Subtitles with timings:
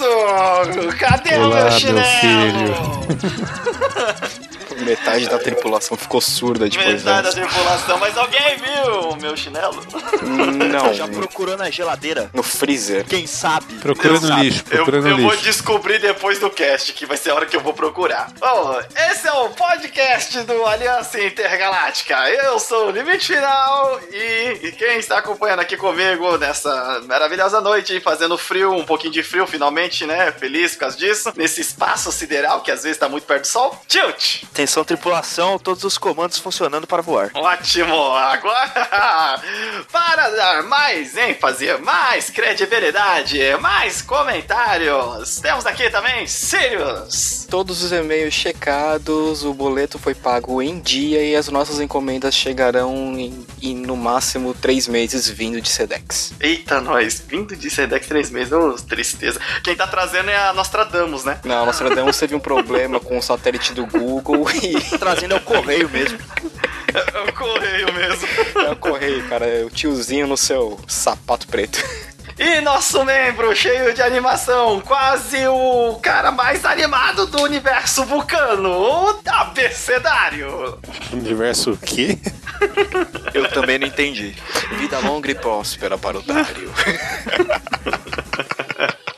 [0.00, 0.96] universo!
[0.98, 3.06] Cadê Olá, o meu meu chinelo?
[4.84, 9.80] Metade da tripulação ficou surda depois Metade da tripulação, mas alguém viu o meu chinelo?
[10.22, 12.30] Não, Já procurou na geladeira?
[12.32, 13.04] no freezer.
[13.06, 13.74] Quem sabe?
[13.74, 14.42] Procura Eu no sabe.
[14.42, 17.56] lixo, Eu, no eu vou descobrir depois do cast, que vai ser a hora que
[17.56, 18.30] eu vou procurar.
[18.38, 18.80] Bom,
[19.10, 22.14] esse é o podcast do Aliança Intergaláctica.
[22.30, 28.00] Eu sou o Limite Final e, e quem está acompanhando aqui comigo nessa maravilhosa noite,
[28.00, 30.32] fazendo frio, um pouquinho de frio finalmente, né?
[30.32, 31.32] Feliz por causa disso.
[31.36, 33.80] Nesse espaço sideral que às vezes está muito perto do sol.
[33.88, 34.42] Tilt!
[34.72, 37.30] Atenção, tripulação, todos os comandos funcionando para voar.
[37.34, 37.94] Ótimo!
[38.14, 39.38] Agora,
[39.92, 47.46] para dar mais ênfase, mais credibilidade, mais comentários, temos aqui também Sirius.
[47.50, 53.14] Todos os e-mails checados, o boleto foi pago em dia e as nossas encomendas chegarão
[53.18, 56.32] em, em, no máximo três meses vindo de Sedex.
[56.40, 59.38] Eita, nós, vindo de Sedex três meses, ô, tristeza.
[59.62, 61.38] Quem tá trazendo é a Nostradamus, né?
[61.44, 65.88] Não, Nostradamus teve um problema com o satélite do Google e Trazendo é o correio
[65.88, 66.18] mesmo.
[66.94, 68.28] É o correio mesmo.
[68.66, 71.82] é o correio, cara, é o tiozinho no seu sapato preto.
[72.38, 79.20] E nosso membro cheio de animação, quase o cara mais animado do universo vulcano, o
[79.26, 80.78] abecedário.
[81.12, 82.18] Universo o quê?
[83.34, 84.34] Eu também não entendi.
[84.78, 86.72] Vida longa e próspera para o Dário.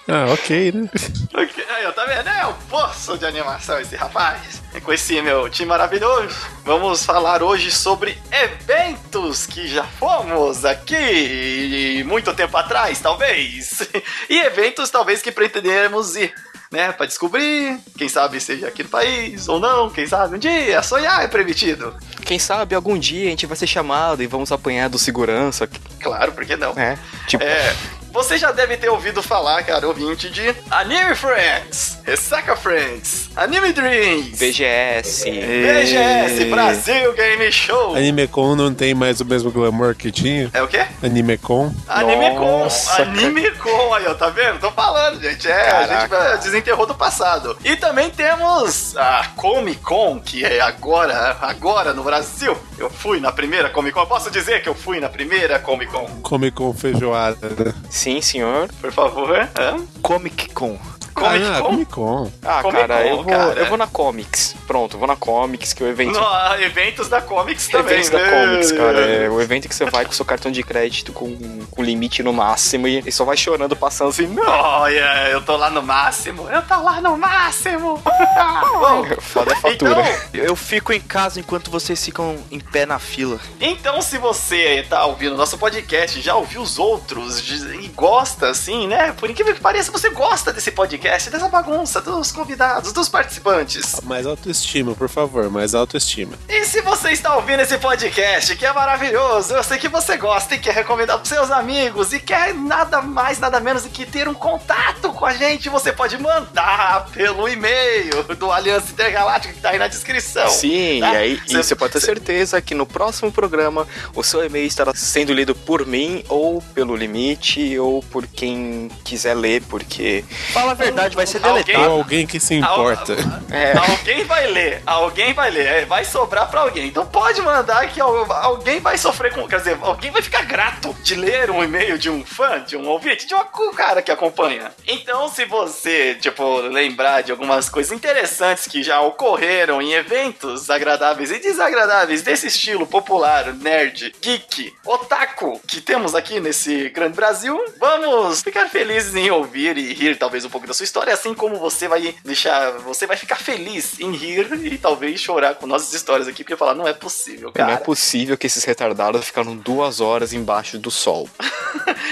[0.07, 0.91] Ah, ok, né?
[1.33, 2.29] Ok, Aí, tá vendo?
[2.29, 4.63] É um poço de animação esse rapaz.
[4.83, 12.35] Com esse meu time maravilhoso, vamos falar hoje sobre eventos que já fomos aqui muito
[12.35, 13.79] tempo atrás, talvez.
[14.29, 16.35] E eventos talvez que pretenderemos ir.
[16.73, 20.83] Né, pra descobrir, quem sabe seja aqui no país ou não, quem sabe um dia,
[20.83, 21.95] sonhar é permitido.
[22.25, 25.69] Quem sabe algum dia a gente vai ser chamado e vamos apanhar do segurança.
[26.01, 26.73] Claro, por que não?
[26.73, 27.77] É, tipo, É,
[28.15, 34.39] você já deve ter ouvido falar, cara, ouvinte, de Anime Friends, Ressaca Friends, Anime Dreams,
[34.39, 35.25] VGS.
[35.31, 37.97] BGS Brasil Game Show.
[37.97, 40.49] Animecon não tem mais o mesmo glamour que tinha?
[40.55, 40.87] É o quê?
[41.03, 41.73] Animecon?
[41.89, 42.61] Animecon.
[42.61, 43.93] Nossa, Animecon.
[43.95, 44.61] Aí, ó, tá vendo?
[44.61, 45.49] Tô falando, gente.
[45.49, 46.17] É, a gente Caraca.
[46.19, 47.59] vai- desenterrou do passado.
[47.65, 52.57] E também temos a Comic Con, que é agora, agora no Brasil.
[52.79, 54.07] Eu fui na primeira Comic Con.
[54.07, 56.07] Posso dizer que eu fui na primeira Comic Con.
[56.23, 57.75] Comecon feijoada.
[58.05, 58.69] Sim, senhor.
[58.83, 59.49] Por favor.
[59.59, 59.81] Hã?
[60.03, 60.79] Comic Con.
[61.15, 61.71] Comic ah, Con?
[61.71, 62.33] Comic Con.
[62.43, 63.61] Ah, Comic cara, Con, eu vou, cara.
[63.61, 64.57] eu vou na Comics.
[64.67, 66.19] Pronto, eu vou na Comics, que é o evento.
[66.19, 67.95] No, eventos da Comics também.
[67.95, 68.31] Eventos da né?
[68.31, 69.01] Comics, cara.
[69.01, 72.33] É o evento que você vai com seu cartão de crédito com, com limite no
[72.33, 74.27] máximo e, e só vai chorando, passando assim.
[74.27, 74.45] Não!
[74.45, 76.49] Olha, eu tô lá no máximo.
[76.51, 78.03] Eu tô lá no máximo.
[78.05, 79.93] Bom, Foda a fatura.
[79.93, 83.39] então, Eu fico em casa enquanto vocês ficam em pé na fila.
[83.61, 89.13] Então, se você tá ouvindo nosso podcast, já ouviu os outros e gosta, assim, né?
[89.13, 94.01] Por incrível que pareça, você gosta desse podcast, dessa bagunça, dos convidados, dos participantes.
[94.05, 96.33] Mais autoestima, por favor, mais autoestima.
[96.49, 100.55] E se você está ouvindo esse podcast, que é maravilhoso, eu sei que você gosta
[100.55, 104.29] e quer recomendar pros seus amigos e quer nada mais, nada menos do que ter
[104.29, 109.71] um contato com a gente, você pode mandar pelo e-mail do Aliança Intergaláctica que tá
[109.71, 110.49] aí na descrição.
[110.49, 111.13] Sim, tá?
[111.13, 114.45] e aí Cê- e você pode ter cê- certeza que no próximo programa o seu
[114.45, 120.25] e-mail estará sendo lido por mim, ou pelo limite, ou por quem quiser ler, porque.
[120.53, 121.91] Fala a verdade, vai ser Alguém- deletado.
[121.93, 123.15] alguém que se importa.
[123.55, 126.89] É, Alguém vai ler, alguém vai ler, é, vai sobrar pra alguém.
[126.89, 129.47] Então pode mandar que al- alguém vai sofrer com.
[129.47, 132.89] Quer dizer, alguém vai ficar grato de ler um e-mail de um fã, de um
[132.89, 133.45] ouvinte, de um
[133.75, 134.73] cara que acompanha.
[134.89, 141.31] Então, se você, tipo, lembrar de algumas coisas interessantes que já ocorreram em eventos agradáveis
[141.31, 148.43] e desagradáveis desse estilo popular, nerd, geek, otaku que temos aqui nesse grande Brasil, vamos
[148.43, 151.89] ficar felizes em ouvir e rir talvez um pouco da sua história, assim como você
[151.89, 156.45] vai deixar, você vai ficar feliz em rir e talvez chorar com nossas histórias aqui,
[156.45, 157.77] porque falar, não é possível, não é cara.
[157.79, 161.29] possível que esses retardados ficaram duas horas embaixo do sol.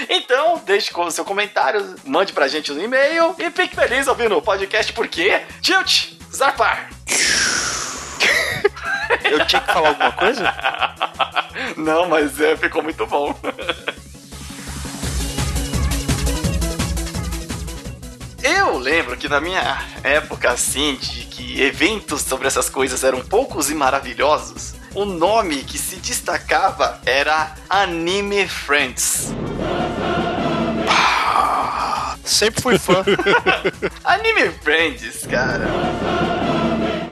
[0.09, 4.37] Então, deixe com o seu comentário, mande pra gente no e-mail e fique feliz ouvindo
[4.37, 6.89] o podcast, porque Tilt, Zarpar.
[9.23, 10.53] Eu tinha que falar alguma coisa?
[11.77, 13.35] Não, mas é, ficou muito bom.
[19.13, 23.75] Lembro que na minha época, assim, de que eventos sobre essas coisas eram poucos e
[23.75, 29.31] maravilhosos, o nome que se destacava era Anime Friends.
[32.23, 33.03] Sempre fui fã.
[34.03, 35.67] Anime Friends, cara.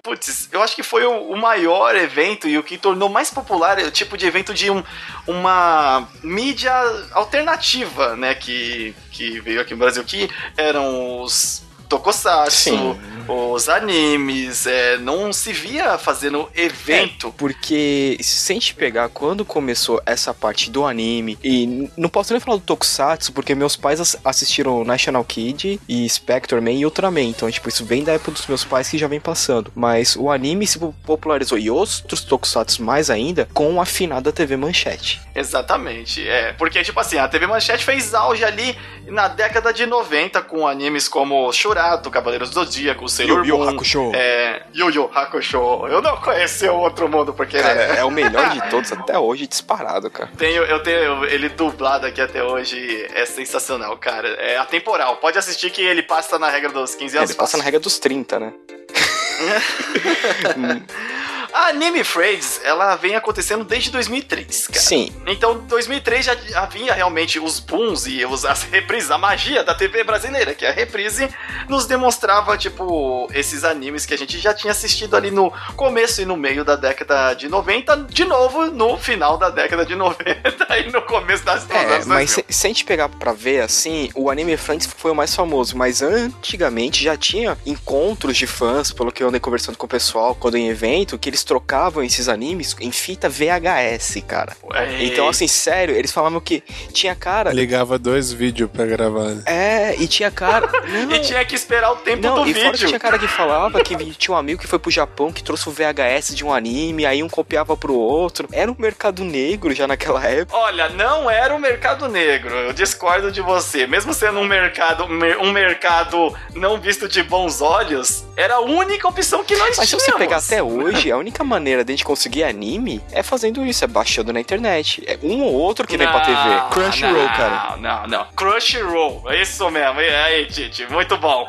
[0.02, 3.92] putz, eu acho que foi o, maior evento e o que tornou mais popular o
[3.92, 4.84] tipo de evento de um,
[5.28, 6.74] uma mídia
[7.12, 12.98] alternativa, né, que, que veio aqui no Brasil, que eram os tokusatsu, Sim.
[13.28, 17.34] os animes, é, não se via fazendo evento.
[17.38, 22.40] Porque se a gente pegar quando começou essa parte do anime, e não posso nem
[22.40, 27.22] falar do Tokusatsu, porque meus pais ass- assistiram National Kid e Spectre Man e Ultraman.
[27.24, 29.72] Então, tipo, isso vem da época dos meus pais que já vem passando.
[29.76, 35.20] Mas o anime se popularizou e outros Tokusatsu mais ainda com a finada TV Manchete.
[35.36, 36.54] Exatamente, é.
[36.54, 38.78] Porque, tipo assim, a TV Manchete fez auge ali
[39.08, 43.70] na década de 90 com animes como Shurato, Cavaleiros do Zodíaco, Sailor Yu Yu Moon,
[43.70, 44.12] Hakusho.
[44.14, 45.88] É, Yu Yu Hakusho.
[45.88, 49.18] Eu não conheci o outro mundo, porque Cara, né, é o melhor de todos até
[49.18, 50.30] hoje, disparado, cara.
[50.38, 54.28] tenho, eu tenho ele dublado aqui até hoje, é sensacional, cara.
[54.36, 57.30] É atemporal, pode assistir que ele passa na regra dos 15 anos.
[57.32, 58.54] Ele passa na regra dos 30, né?
[61.54, 64.80] A Anime Friends, ela vem acontecendo desde 2003, cara.
[64.80, 65.12] Sim.
[65.28, 70.04] Então, 2003 já havia realmente os booms e os, as reprises, a magia da TV
[70.04, 71.30] brasileira, que a reprise
[71.68, 76.26] nos demonstrava, tipo, esses animes que a gente já tinha assistido ali no começo e
[76.26, 80.92] no meio da década de 90, de novo no final da década de 90 e
[80.92, 82.28] no começo das dos É, mas 2000.
[82.28, 85.76] se, se a gente pegar pra ver assim, o Anime Friends foi o mais famoso,
[85.78, 90.34] mas antigamente já tinha encontros de fãs, pelo que eu andei conversando com o pessoal
[90.36, 94.56] quando em evento, que eles trocavam esses animes em fita VHS, cara.
[94.74, 97.52] É, Então, assim, sério, eles falavam que tinha cara.
[97.52, 99.30] Ligava dois vídeos pra gravar.
[99.30, 99.44] né?
[99.46, 100.68] É, e tinha cara.
[100.88, 102.88] Não, E tinha que esperar o tempo não, do e fora que vídeo.
[102.88, 105.72] tinha cara que falava que tinha um amigo que foi pro Japão que trouxe o
[105.72, 108.48] VHS de um anime, aí um copiava pro outro.
[108.52, 110.58] Era um mercado negro já naquela época.
[110.58, 112.54] Olha, não era o mercado negro.
[112.56, 113.88] Eu discordo de você.
[113.88, 119.44] Mesmo sendo um mercado, um mercado não visto de bons olhos, era a única opção
[119.44, 120.04] que nós Mas se tínhamos.
[120.06, 123.84] você pegar até hoje, a única maneira de a gente conseguir anime é fazendo isso,
[123.84, 125.04] é baixando na internet.
[125.08, 126.62] É um ou outro que vem pra TV.
[126.72, 127.78] Crunchyroll, não, cara.
[127.78, 128.26] Não, não.
[128.36, 129.24] Crunchyroll.
[129.32, 130.00] É isso mesmo.
[130.02, 131.48] E aí, Titi, muito bom.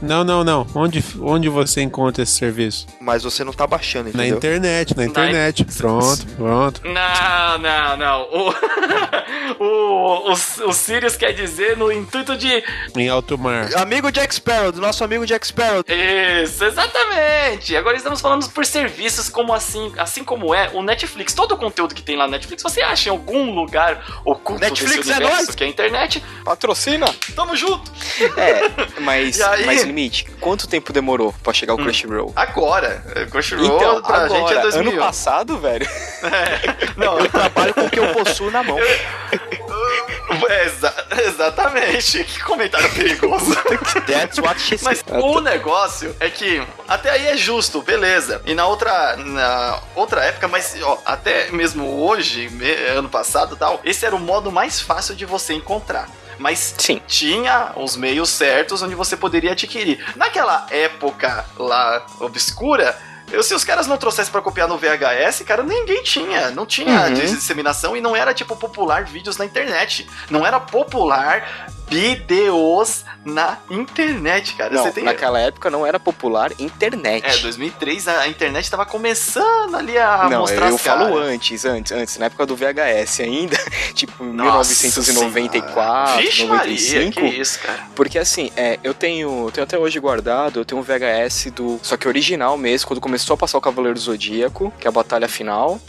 [0.00, 0.66] Não, não, não.
[0.74, 2.86] Onde, onde você encontra esse serviço?
[3.00, 4.36] Mas você não tá baixando, Na entendeu?
[4.38, 5.64] internet, na internet.
[5.64, 6.80] Pronto, pronto.
[6.84, 8.22] Não, não, não.
[8.22, 8.54] O,
[9.60, 12.62] o, o, o Sirius quer dizer no intuito de.
[12.96, 13.68] Em alto mar.
[13.76, 15.84] Amigo Jack Sparrow, do nosso amigo Jack Sparrow.
[15.86, 17.76] Isso, exatamente.
[17.76, 21.34] Agora estamos falando por serviços como assim, assim como é o Netflix.
[21.34, 25.06] Todo o conteúdo que tem lá no Netflix, você acha em algum lugar oculto Netflix
[25.06, 25.54] desse é universo, nóis.
[25.54, 26.24] que é a internet.
[26.44, 27.06] Patrocina!
[27.34, 27.90] Tamo junto.
[28.36, 28.60] É,
[29.00, 29.66] mas, aí?
[29.66, 32.32] mas limite, quanto tempo demorou pra chegar o Crunchyroll?
[32.36, 34.92] Agora, é, Crunchyroll Então, pra agora, gente é 2000.
[34.92, 35.86] ano passado, velho.
[36.96, 38.78] Não, Eu trabalho com o que eu possuo na mão.
[38.78, 39.00] é,
[40.66, 40.94] exa-
[41.26, 42.24] exatamente.
[42.24, 43.54] Que comentário perigoso.
[44.06, 48.40] That's what she Mas o negócio é que até aí é justo, beleza.
[48.46, 52.48] E na outra, na outra época, mas ó, até mesmo hoje,
[52.96, 56.08] ano passado e tal, esse era o modo mais fácil de você encontrar.
[56.40, 57.00] Mas Sim.
[57.06, 60.02] tinha os meios certos onde você poderia adquirir.
[60.16, 62.98] Naquela época lá obscura,
[63.30, 66.50] eu, se os caras não trouxessem pra copiar no VHS, cara, ninguém tinha.
[66.50, 67.12] Não tinha Uhum.
[67.14, 70.08] disseminação e não era, tipo, popular vídeos na internet.
[70.30, 74.74] Não era popular vídeos na internet, cara.
[74.74, 75.04] Não, tem...
[75.04, 77.24] naquela época não era popular internet.
[77.26, 81.92] É, 2003 a internet tava começando ali a não, mostrar eu as falo antes, antes,
[81.92, 83.58] antes, na época do VHS ainda,
[83.94, 86.22] tipo Nossa 1994, senhora.
[86.22, 87.20] Vixe Maria, 95.
[87.20, 87.86] que isso, cara.
[87.94, 91.78] Porque assim, é, eu tenho, eu tenho até hoje guardado, eu tenho um VHS do,
[91.82, 94.92] só que original mesmo, quando começou a passar o Cavaleiro do Zodíaco, que é a
[94.92, 95.80] batalha final,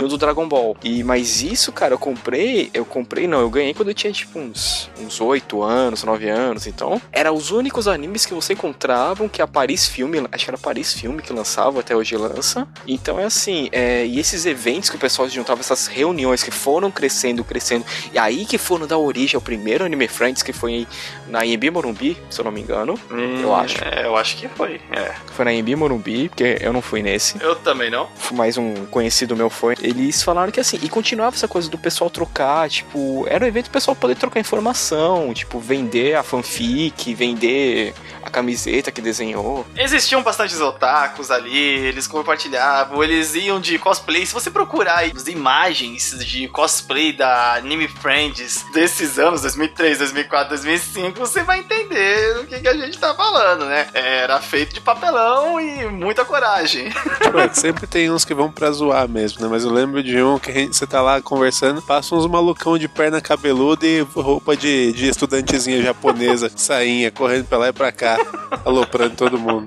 [0.00, 0.76] e o do Dragon Ball.
[0.82, 4.38] E mas isso, cara, eu comprei, eu comprei não, eu ganhei quando eu tinha tipo
[4.38, 9.42] uns uns 8 anos, 9 anos, então, era os únicos animes que você encontrava que
[9.42, 12.68] a Paris Filme, acho que era Paris Filme que lançava, até hoje lança.
[12.86, 16.88] Então é assim, é, e esses eventos que o pessoal juntava, essas reuniões que foram
[16.88, 20.86] crescendo, crescendo, e aí que foram dar origem ao primeiro Anime Friends, que foi
[21.26, 22.96] na Imbi Morumbi, se eu não me engano.
[23.42, 23.82] Eu acho.
[23.82, 24.80] É, eu acho que foi.
[24.92, 25.12] É.
[25.32, 27.42] Foi na Imbi Morumbi, porque eu não fui nesse.
[27.42, 28.08] Eu também não.
[28.32, 29.74] Mais um conhecido meu foi.
[29.82, 33.64] Eles falaram que assim, e continuava essa coisa do pessoal trocar, tipo, era um evento
[33.64, 36.67] do pessoal poder trocar informação, tipo, vender a fanfic,
[37.14, 39.66] vender a camiseta que desenhou.
[39.76, 44.26] Existiam bastantes otakus ali, eles compartilhavam, eles iam de cosplay.
[44.26, 50.48] Se você procurar aí as imagens de cosplay da Anime Friends desses anos, 2003, 2004,
[50.50, 53.88] 2005, você vai entender do que, que a gente tá falando, né?
[53.94, 56.90] Era feito de papelão e muita coragem.
[57.54, 59.48] Sempre tem uns que vão pra zoar mesmo, né?
[59.50, 62.76] Mas eu lembro de um que a gente- você tá lá conversando, passa uns malucão
[62.76, 67.92] de perna cabeluda e roupa de, de estudantezinha japonesa, sainha, correndo pra lá e pra
[67.92, 68.18] cá,
[68.64, 69.66] aloprando todo mundo.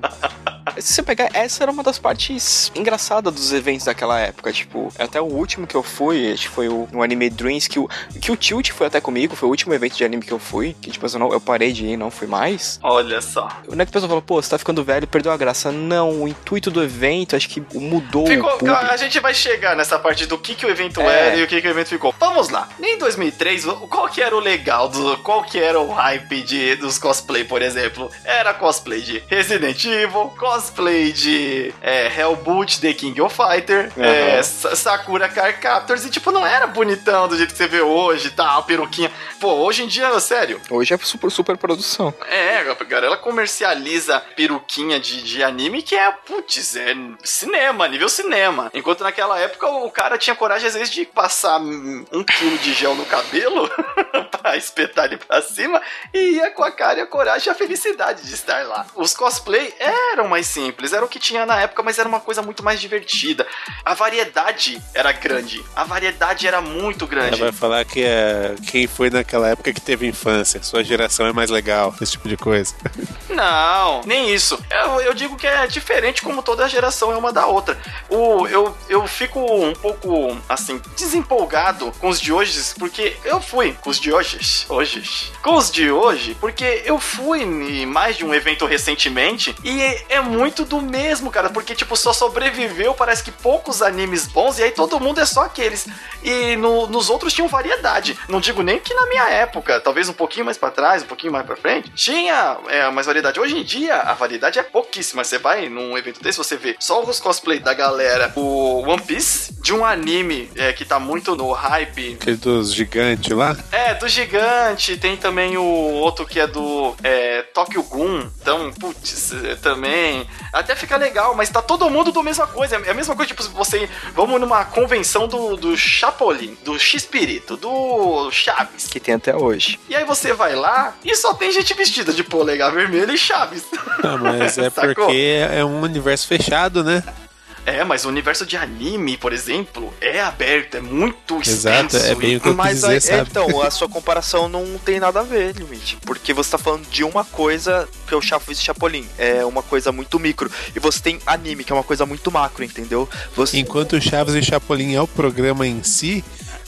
[0.78, 4.52] Se você pegar, essa era uma das partes engraçadas dos eventos daquela época.
[4.52, 7.78] Tipo, até o último que eu fui, acho que foi o, no Anime Dreams, que
[7.78, 7.88] o,
[8.20, 10.74] que o Tilt foi até comigo, foi o último evento de anime que eu fui.
[10.80, 12.78] Que tipo, eu, não, eu parei de ir, não fui mais.
[12.82, 13.48] Olha só.
[13.66, 15.72] O é que a pessoa fala, pô, você tá ficando velho, perdeu a graça.
[15.72, 19.98] Não, o intuito do evento, acho que mudou Ficou, o a gente vai chegar nessa
[19.98, 21.28] parte do que, que o evento É.
[21.28, 22.14] era e o que, que o evento ficou.
[22.18, 22.68] Vamos lá.
[22.80, 26.76] Em 2003, o- qual que era o legal, do, qual que era o hype de,
[26.76, 28.10] dos cosplay, por exemplo?
[28.24, 30.51] Era cosplay de Resident Evil, cosplay
[31.14, 34.04] de é, Hellboot, The King of Fighter, Aham.
[34.06, 37.80] é, Sa- Sakura Card Captors, e tipo, não era bonitão do jeito que você vê
[37.80, 39.10] hoje, tal, peruquinha.
[39.40, 42.12] Pô, hoje em dia, sério, Hoje é super, super produção.
[42.28, 46.94] é, a galera comercializa peruquinha de, de anime que é, putz, é
[47.24, 48.70] cinema, nível cinema.
[48.74, 52.94] Enquanto naquela época o cara tinha coragem, às vezes, de passar um quilo de gel
[52.94, 53.68] no cabelo
[54.30, 55.80] pra espetar ele pra cima
[56.12, 58.86] e ia com a cara e a coragem e a felicidade de estar lá.
[58.94, 62.42] Os cosplay eram mais simples, era o que tinha na época, mas era uma coisa
[62.42, 63.46] muito mais divertida.
[63.84, 67.40] A variedade era grande, a variedade era muito Ela grande.
[67.40, 71.48] vai falar que é quem foi naquela época que teve infância, sua geração é mais
[71.50, 72.74] legal, esse tipo de coisa.
[73.30, 74.58] Não, nem isso.
[74.70, 77.78] Eu, eu digo que é diferente como toda geração é uma da outra.
[78.10, 83.72] O, eu, eu fico um pouco, assim, desempolgado com os de hoje, porque eu fui
[83.80, 85.02] com os de hoje, hoje,
[85.42, 90.20] com os de hoje, porque eu fui em mais de um evento recentemente e é
[90.32, 94.70] muito do mesmo, cara, porque, tipo, só sobreviveu, parece que poucos animes bons e aí
[94.70, 95.86] todo mundo é só aqueles.
[96.22, 98.18] E no- nos outros tinham variedade.
[98.28, 101.32] Não digo nem que na minha época, talvez um pouquinho mais pra trás, um pouquinho
[101.32, 103.38] mais pra frente, tinha é, mais variedade.
[103.38, 105.22] Hoje em dia, a variedade é pouquíssima.
[105.24, 109.52] Você vai num evento desse, você vê só os cosplay da galera, o One Piece,
[109.60, 112.16] de um anime é, que tá muito no hype.
[112.20, 113.56] Aquele dos gigantes lá.
[113.70, 118.28] É, do gigante, tem também o outro que é do é, Tokyo Gun.
[118.40, 119.54] Então, putz, é,
[120.52, 122.76] Até fica legal, mas tá todo mundo do mesma coisa.
[122.76, 123.88] É a mesma coisa, tipo, você.
[124.14, 128.86] Vamos numa convenção do, do Chapolin, do X-Pirito, do Chaves.
[128.86, 129.78] Que tem até hoje.
[129.88, 133.64] E aí você vai lá e só tem gente vestida de polegar vermelho e Chaves.
[134.02, 137.02] Ah, mas é porque é um universo fechado, né?
[137.64, 142.06] É, mas o universo de anime, por exemplo, é aberto, é muito Exato, extenso.
[142.06, 143.28] é bem o que eu Mas dizer, aí- sabe?
[143.30, 145.96] então, a sua comparação não tem nada a ver, limite.
[146.04, 149.06] Porque você tá falando de uma coisa que é o Chaves e Chapolin.
[149.16, 150.50] É uma coisa muito micro.
[150.74, 153.08] E você tem anime, que é uma coisa muito macro, entendeu?
[153.36, 153.58] Você...
[153.58, 156.24] Enquanto Chaves e Chapolin é o programa em si,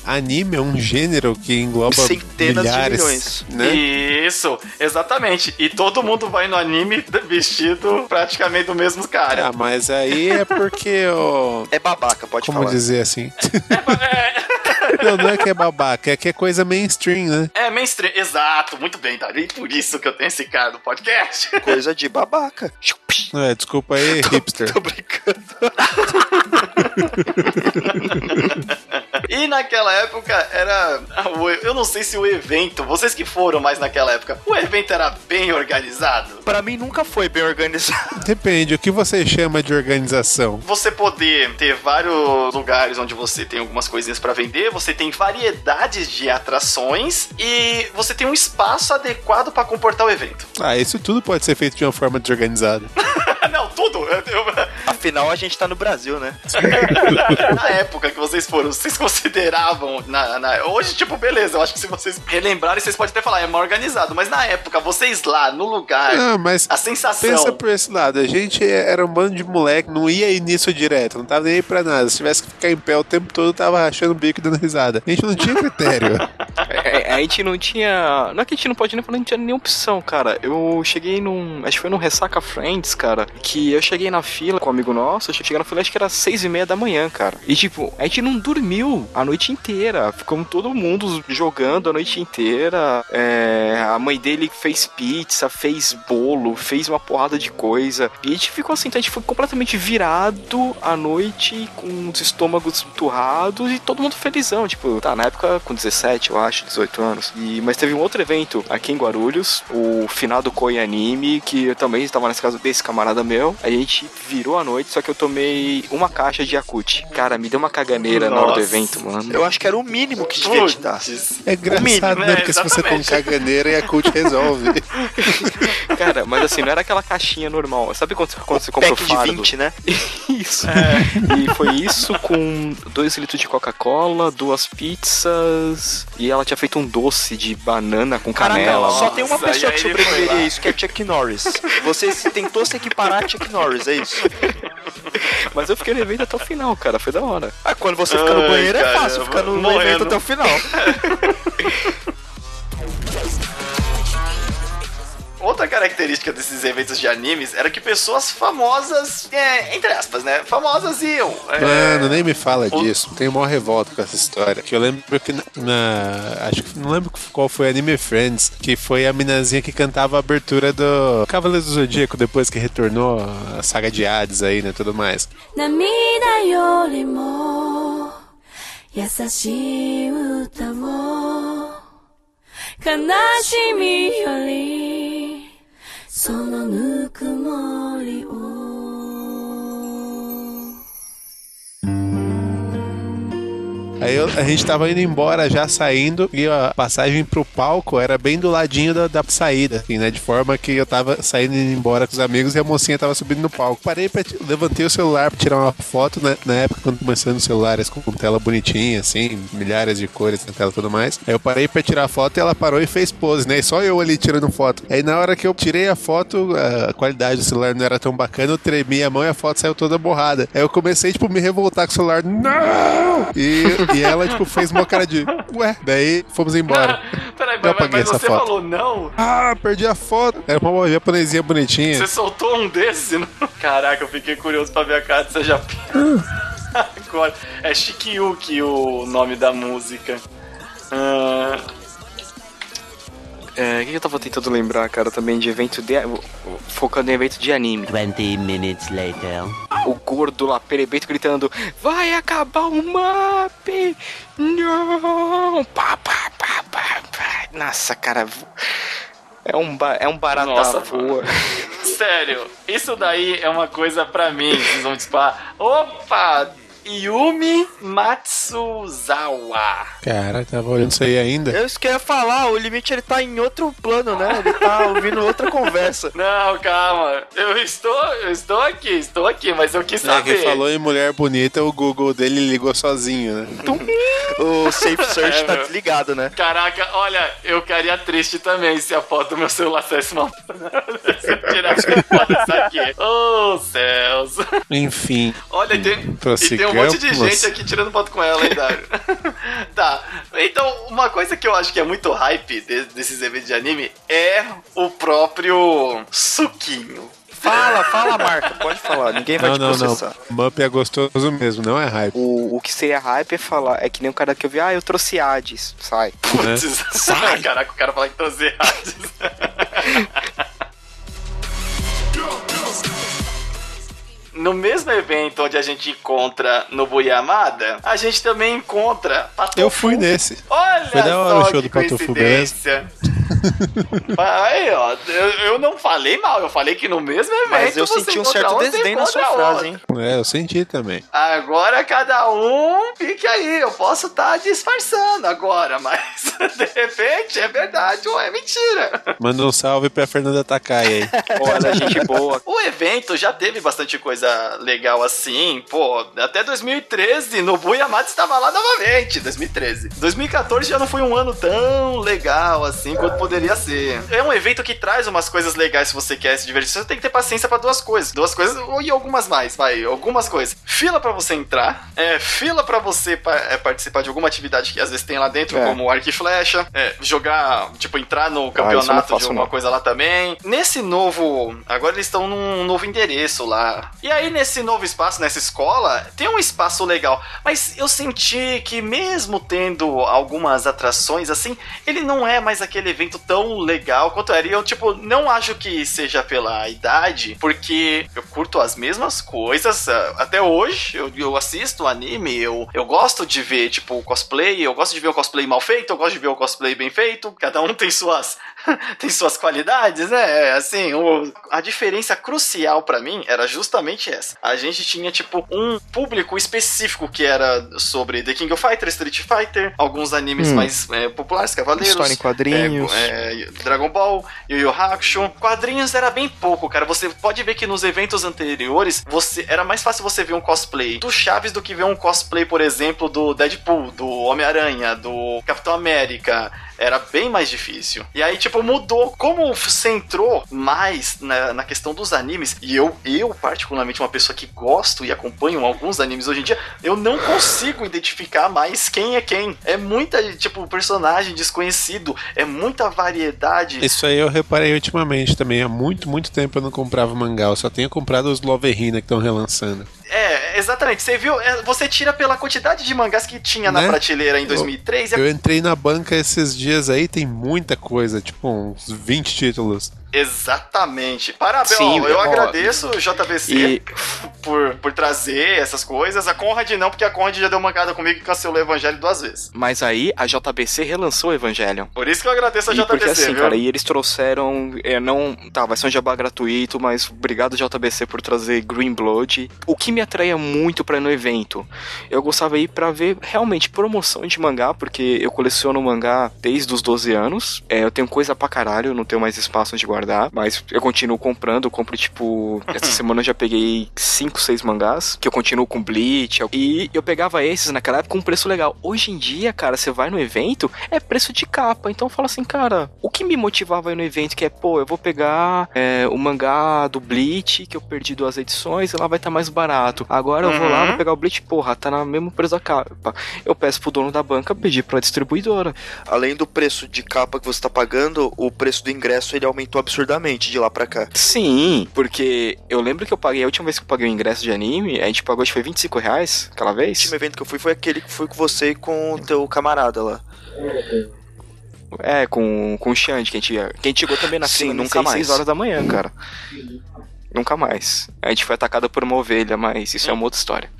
[0.06, 3.46] anime é um gênero que engloba Centenas de milhares, milhões.
[3.50, 3.74] né?
[3.74, 5.54] Isso, exatamente.
[5.58, 9.48] E todo mundo vai no anime vestido praticamente do mesmo cara.
[9.48, 12.70] Ah, mas aí é porque, ó, É babaca, pode como falar.
[12.70, 13.32] dizer assim?
[15.02, 17.50] não, não é que é babaca, é que é coisa mainstream, né?
[17.54, 19.48] É mainstream, exato, muito bem, Davi.
[19.54, 21.48] Por isso que eu tenho esse cara no podcast.
[21.62, 22.72] Coisa de babaca.
[23.34, 24.72] É, desculpa aí, hipster.
[24.72, 25.44] Tô brincando.
[29.28, 31.00] E naquela época era.
[31.62, 35.14] Eu não sei se o evento, vocês que foram mais naquela época, o evento era
[35.28, 36.42] bem organizado.
[36.44, 38.20] Pra mim nunca foi bem organizado.
[38.24, 40.58] Depende, o que você chama de organização?
[40.58, 46.10] Você poder ter vários lugares onde você tem algumas coisinhas pra vender, você tem variedades
[46.10, 50.46] de atrações e você tem um espaço adequado pra comportar o evento.
[50.60, 52.86] Ah, isso tudo pode ser feito de uma forma desorganizada.
[53.54, 54.00] não, tudo.
[54.86, 56.34] Afinal, a gente tá no Brasil, né?
[57.54, 60.02] na época que vocês foram, vocês consideravam.
[60.06, 63.40] Na, na- hoje, tipo, beleza, eu acho que se vocês relembrarem, vocês podem até falar,
[63.40, 64.14] é mal organizado.
[64.14, 67.30] Mas na época, vocês lá, no lugar, Não, mas a sensação.
[67.30, 68.18] pensa por esse lado.
[68.18, 71.54] A gente era um bando de moleque, não ia ir nisso direto, não tava nem
[71.54, 72.08] aí pra nada.
[72.10, 74.58] Se tivesse que ficar em pé o tempo todo, tava rachando o bico e dando
[74.58, 75.02] risada.
[75.06, 76.16] A gente não tinha critério.
[76.84, 78.30] É, a gente não tinha.
[78.34, 80.38] Não é que a gente não pode nem falar, não tinha nenhuma opção, cara.
[80.42, 81.62] Eu cheguei num.
[81.64, 83.26] Acho que foi num Ressaca Friends, cara.
[83.42, 85.30] Que eu cheguei na fila com um amigo nosso.
[85.30, 87.38] Eu cheguei na fila, acho que era seis e meia da manhã, cara.
[87.46, 90.12] E tipo, a gente não dormiu a noite inteira.
[90.12, 93.04] Ficamos todo mundo jogando a noite inteira.
[93.10, 98.10] É, a mãe dele fez pizza, fez bolo, fez uma porrada de coisa.
[98.22, 102.20] E a gente ficou assim, então a gente foi completamente virado à noite, com os
[102.20, 104.68] estômagos turrados e todo mundo felizão.
[104.68, 107.32] Tipo, tá, na época com 17, eu acho, 18 anos.
[107.36, 111.74] E, mas teve um outro evento aqui em Guarulhos, o finado Koi Anime, que eu
[111.74, 113.56] também estava nesse caso desse camarada meu.
[113.62, 117.06] A gente virou a noite, só que eu tomei uma caixa de Yakut.
[117.12, 118.60] Cara, me deu uma caganeira na hora do Nossa.
[118.60, 119.32] evento, mano.
[119.32, 121.00] Eu acho que era o mínimo que devia te dar.
[121.46, 122.36] É engraçado, mínimo, né?
[122.36, 123.10] Porque se você Exatamente.
[123.10, 124.64] caganeira, a cult resolve.
[125.96, 127.94] Cara, mas assim, não era aquela caixinha normal.
[127.94, 129.30] Sabe quando, quando você compra o Pack fardo?
[129.30, 129.72] de 20, né?
[130.28, 130.66] Isso.
[131.38, 136.06] E foi isso com dois litros de Coca-Cola, duas pizzas.
[136.18, 138.90] E ela tinha feito um doce de banana com Caraca, canela.
[138.90, 141.44] só tem uma Nossa, pessoa que sobreviveria a isso, que é Chuck Norris.
[141.84, 144.16] Você se tentou se equiparar a Chuck Norris, é isso?
[145.54, 146.98] Mas eu fiquei no evento até o final, cara.
[146.98, 147.52] Foi da hora.
[147.64, 149.82] Ah, quando você fica no Ai, banheiro é cara, fácil, ficar no morrendo.
[149.82, 150.48] evento até o final.
[155.44, 160.42] Outra característica desses eventos de animes era que pessoas famosas, é, entre aspas, né?
[160.44, 161.34] Famosas iam.
[161.50, 161.60] É...
[161.60, 162.82] Mano, nem me fala o...
[162.82, 163.10] disso.
[163.14, 164.62] Tem uma revolta com essa história.
[164.62, 169.06] Que eu lembro que na, Acho que não lembro qual foi Anime Friends, que foi
[169.06, 173.20] a minazinha que cantava a abertura do Cavaleiro do Zodíaco depois que retornou
[173.58, 174.72] a saga de Hades aí, né?
[174.74, 175.28] Tudo mais.
[175.54, 175.94] Na mina.
[186.24, 188.43] そのぬくもりを
[194.04, 198.18] Aí eu- a gente tava indo embora já saindo e a passagem pro palco era
[198.18, 200.10] bem do ladinho da, da saída, assim, né?
[200.10, 203.14] De forma que eu tava saindo indo embora com os amigos e a mocinha tava
[203.14, 203.80] subindo no palco.
[203.82, 204.22] Parei pra.
[204.46, 206.36] Levantei o celular pra tirar uma foto, né?
[206.44, 210.70] Na época, quando começando os celulares com tela bonitinha, assim, milhares de cores na tela
[210.70, 211.18] e tudo mais.
[211.26, 213.58] Aí eu parei pra tirar a foto e ela parou e fez pose, né?
[213.58, 214.82] E só eu ali tirando foto.
[214.90, 216.50] Aí na hora que eu tirei a foto,
[216.88, 219.60] a qualidade do celular não era tão bacana, eu tremi a mão e a foto
[219.60, 220.48] saiu toda borrada.
[220.54, 222.22] Aí eu comecei, tipo, me revoltar com o celular.
[222.22, 223.28] Não!
[223.36, 225.24] E, e ela, tipo, fez uma cara de.
[225.54, 227.00] Ué, daí fomos embora.
[227.36, 228.38] Peraí, Eu mas, mas essa você foto.
[228.46, 229.10] falou não?
[229.16, 230.42] Ah, perdi a foto.
[230.46, 231.98] Era uma japonesinha bonitinha.
[231.98, 233.18] Você soltou um desse?
[233.18, 233.28] não?
[233.60, 235.82] Caraca, eu fiquei curioso pra ver a cara dessa japinha.
[237.08, 237.32] Agora,
[237.62, 240.16] é Shikyuki o nome da música.
[240.90, 241.58] Ah,
[243.56, 245.94] É, o que eu tava tentando lembrar, cara, também de evento de.
[246.68, 247.86] Focando em evento de anime.
[247.86, 249.44] 20 minutes later.
[249.84, 251.50] O gordo lá, perebeito, gritando:
[251.82, 253.96] Vai acabar o map!
[254.38, 255.64] Não!
[255.66, 257.48] Pá, pá, pá, pá, pá.
[257.52, 258.26] Nossa, cara.
[259.44, 261.22] É um, ba é um barata Nossa, voa.
[261.84, 264.56] sério, isso daí é uma coisa pra mim.
[264.56, 265.54] Vocês vão disparar.
[265.58, 266.50] Opa!
[266.86, 269.86] Yumi Matsuzawa.
[270.02, 271.50] Cara, tava olhando isso aí ainda.
[271.50, 274.42] Eu isso que eu ia falar, o limite ele tá em outro plano, né?
[274.44, 276.10] Ele tá ouvindo outra conversa.
[276.14, 277.22] Não, calma.
[277.34, 280.36] Eu estou, eu estou aqui, estou aqui, mas eu quis É, saber.
[280.38, 283.46] que falou em mulher bonita, o Google dele ligou sozinho, né?
[284.38, 285.62] O Safe Search É, tá meu.
[285.62, 286.30] desligado, né?
[286.36, 290.30] Caraca, olha, eu ficaria triste também se a foto do meu celular saísse mal.
[291.20, 292.78] se eu tirasse a foto disso aqui.
[292.98, 294.36] Oh, céus.
[294.70, 295.32] Enfim.
[295.50, 298.86] Olha, tem, e tem um monte de gente aqui tirando foto com ela, hein, Dário?
[299.74, 300.02] tá,
[300.34, 303.90] então, uma coisa que eu acho que é muito hype de- desses eventos de anime
[304.08, 307.10] é o próprio suquinho.
[307.28, 309.78] Fala, fala a marca, pode falar, ninguém vai Não, te não, não.
[309.78, 310.14] processar.
[310.30, 312.14] Mup é gostoso mesmo, não é hype.
[312.16, 314.60] O, o que seria hype é falar, é que nem o cara que eu vi,
[314.60, 316.10] ah, eu trouxe Hades, sai.
[316.22, 316.82] Putz,
[317.42, 318.94] caraca, o cara fala que trouxe Hades.
[324.34, 329.60] No mesmo evento onde a gente encontra no Yamada, a gente também encontra Patofu.
[329.60, 330.38] Eu fui nesse.
[330.50, 332.14] Olha Foi da hora só o show do Patofu.
[334.18, 337.86] Aí, ó, eu, eu não falei mal, eu falei que no mesmo evento Mas eu
[337.86, 339.80] você senti um certo um, desdém na sua frase, hein?
[339.98, 341.02] É, eu senti também.
[341.12, 348.08] Agora cada um fique aí, eu posso estar disfarçando agora, mas de repente é verdade
[348.08, 349.02] ou é mentira.
[349.18, 351.10] Manda um salve pra Fernanda Takai aí.
[351.40, 352.40] Olha, gente boa.
[352.44, 354.23] O evento já teve bastante coisa
[354.60, 359.88] legal assim, pô, até 2013 no Yamada estava lá novamente, 2013.
[359.96, 364.02] 2014 já não foi um ano tão legal assim quanto poderia ser.
[364.10, 366.96] É um evento que traz umas coisas legais se você quer se divertir, você tem
[366.96, 370.56] que ter paciência pra duas coisas, duas coisas e algumas mais, vai, algumas coisas.
[370.64, 374.80] Fila pra você entrar, é, fila pra você pa- é, participar de alguma atividade que
[374.80, 375.64] às vezes tem lá dentro, É.
[375.66, 379.48] como arco e flecha, é, jogar, tipo, entrar no Ah, campeonato de faço, alguma não.
[379.48, 380.36] coisa lá também.
[380.44, 381.56] Nesse novo.
[381.66, 383.90] Agora eles estão num novo endereço lá.
[384.02, 387.22] E aí, nesse novo espaço, nessa escola, tem um espaço legal.
[387.44, 393.18] Mas eu senti que, mesmo tendo algumas atrações assim, ele não é mais aquele evento
[393.18, 394.46] tão legal quanto era.
[394.46, 399.88] E eu, tipo, não acho que seja pela idade, porque eu curto as mesmas coisas.
[399.88, 404.74] ah, Até hoje, eu, eu assisto anime, eu, eu gosto de ver, tipo, cosplay, eu
[404.74, 407.32] gosto de ver o cosplay mal feito, eu gosto de ver o cosplay bem feito.
[407.32, 408.38] Cada um tem suas
[408.98, 410.52] tem suas qualidades, né?
[410.52, 414.36] Assim, o, a diferença crucial pra mim era justamente essa.
[414.42, 419.20] A gente tinha, tipo, um público específico que era sobre The King of Fighters, Street
[419.22, 420.54] Fighter, alguns animes Hum.
[420.56, 421.88] mais é, populares, Cavaleiros.
[421.90, 422.92] História em quadrinhos.
[422.94, 425.28] é, é, Dragon Ball, Yu Yu Hakusho.
[425.40, 426.84] Quadrinhos era bem pouco, cara.
[426.84, 430.98] Você pode ver que nos eventos anteriores, você era mais fácil você ver um cosplay
[430.98, 435.74] do Chaves do que ver um cosplay, por exemplo, do Deadpool, do Homem-Aranha, do Capitão
[435.74, 436.50] América.
[436.78, 438.04] Era bem mais difícil.
[438.14, 439.14] E aí, tipo, mudou.
[439.16, 444.46] Como centrou mais na, na questão dos animes, e eu, eu, particularmente, uma pessoa que
[444.46, 449.20] gosto e acompanho alguns animes hoje em dia, eu não consigo identificar mais quem é
[449.20, 449.56] quem.
[449.64, 453.84] É muita, tipo, personagem desconhecido, é muita variedade.
[453.84, 455.62] Isso aí eu reparei ultimamente também.
[455.62, 457.44] Há muito, muito tempo eu não comprava mangá.
[457.44, 459.86] Eu só tenho comprado os Loverina que estão relançando.
[460.10, 461.02] É, exatamente.
[461.02, 461.40] Você viu?
[461.40, 463.88] é, você tira pela quantidade de mangás que tinha na Né?
[463.88, 468.20] prateleira em 2003 e a Eu entrei na banca esses dias aí, tem muita coisa,
[468.20, 469.92] tipo uns 20 títulos.
[470.14, 471.32] Exatamente.
[471.32, 471.76] Parabéns.
[471.76, 473.82] Sim, eu ó, agradeço o JVC E
[474.42, 476.28] por, por trazer essas coisas.
[476.28, 479.22] A Conrad não, porque a Conrad já deu mancada comigo e cancelou o Evangelho duas
[479.22, 479.50] vezes.
[479.52, 481.86] Mas aí a JBC relançou o Evangelion.
[481.86, 483.42] Por isso que eu agradeço a E JVC, porque assim, viu?
[483.42, 484.74] cara, e eles trouxeram.
[484.84, 485.34] É, não.
[485.52, 489.50] Tá, vai ser um jabá gratuito, mas obrigado JBC por trazer Green Blood.
[489.66, 491.66] O que me atraía muito pra ir no evento.
[492.10, 496.72] Eu gostava de ir pra ver realmente promoção de mangá, porque eu coleciono mangá desde
[496.72, 497.64] os 12 anos.
[497.68, 500.03] É, eu tenho coisa pra caralho, eu não tenho mais espaço onde guardar.
[500.32, 502.62] Mas eu continuo comprando, eu compro tipo.
[502.66, 506.42] Essa semana eu já peguei 5, 6 mangás, que eu continuo com Bleach.
[506.52, 508.76] E eu pegava esses naquela época com um preço legal.
[508.82, 511.90] Hoje em dia, cara, você vai no evento, é preço de capa.
[511.90, 514.86] Então fala assim, cara, o que me motivava aí no evento que é, pô, eu
[514.86, 519.16] vou pegar é, o mangá do Bleach, que eu perdi duas edições, e lá vai
[519.18, 520.04] estar mais barato.
[520.08, 520.88] Agora eu vou lá, Uhum.
[520.88, 523.14] vou pegar o Bleach, porra, tá na mesmo preço da capa.
[523.44, 525.74] Eu peço pro dono da banca pedir pra distribuidora.
[526.06, 529.78] Além do preço de capa que você tá pagando, o preço do ingresso ele aumentou
[529.78, 529.93] absurdamente
[530.38, 531.08] de lá pra cá.
[531.14, 534.42] Sim, porque eu lembro que eu paguei, a última vez que eu paguei o ingresso
[534.42, 536.98] de anime, a gente pagou, acho que foi 25 reais aquela O vez.
[536.98, 539.46] último evento que eu fui foi aquele que fui com você e com o teu
[539.46, 540.20] camarada lá.
[542.00, 544.58] É, com, com o Xande, que a gente, que a gente chegou também na Sim,
[544.58, 545.14] fila nunca seis, mais.
[545.14, 546.12] seis horas da manhã, cara.
[547.32, 548.08] Nunca mais.
[548.20, 550.70] A gente foi atacado por uma ovelha, mas isso é uma outra história.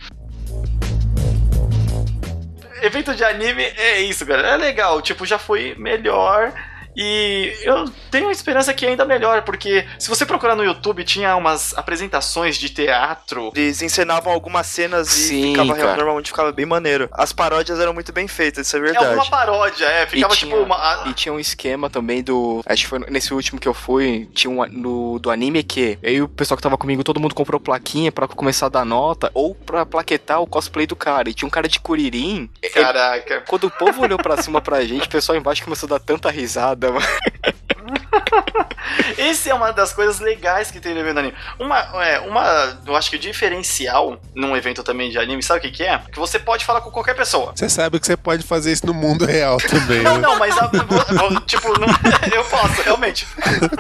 [2.83, 4.49] Evento de anime é isso, galera.
[4.49, 6.53] É legal, tipo, já foi melhor.
[6.97, 11.77] E eu tenho esperança que ainda melhor, porque se você procurar no YouTube, tinha umas
[11.77, 13.51] apresentações de teatro.
[13.55, 15.97] Eles encenavam algumas cenas e Sim, ficava cara.
[15.97, 17.09] normalmente ficava bem maneiro.
[17.13, 19.07] As paródias eram muito bem feitas, isso é É verdade.
[19.07, 20.07] alguma paródia, é.
[20.07, 20.77] Ficava E tipo tinha- uma.
[20.77, 22.63] a- E tinha um esquema também do.
[22.67, 24.29] Acho que foi nesse último que eu fui.
[24.35, 25.99] Tinha um no, do anime que.
[26.03, 29.31] Aí o pessoal que tava comigo, todo mundo comprou plaquinha pra começar a dar nota.
[29.35, 31.29] Ou pra plaquetar o cosplay do cara.
[31.29, 32.49] E tinha um cara de Kuririn.
[32.63, 33.43] ele- Caraca.
[33.49, 36.31] quando o povo olhou pra cima pra gente, o pessoal embaixo começou a dar tanta
[36.31, 37.07] risada, mano.
[39.19, 41.35] Esse é uma das coisas legais que tem no evento de anime.
[41.59, 45.63] Uma, é, uma, eu acho que o diferencial num evento também de anime, sabe o
[45.63, 45.99] que, que é?
[46.13, 47.53] Que você pode falar com qualquer pessoa.
[47.55, 50.21] Você sabe que você pode fazer isso no mundo real também, Não, né?
[50.21, 50.69] não, mas a-
[51.47, 51.89] tipo, não-
[52.35, 53.27] eu posso, realmente.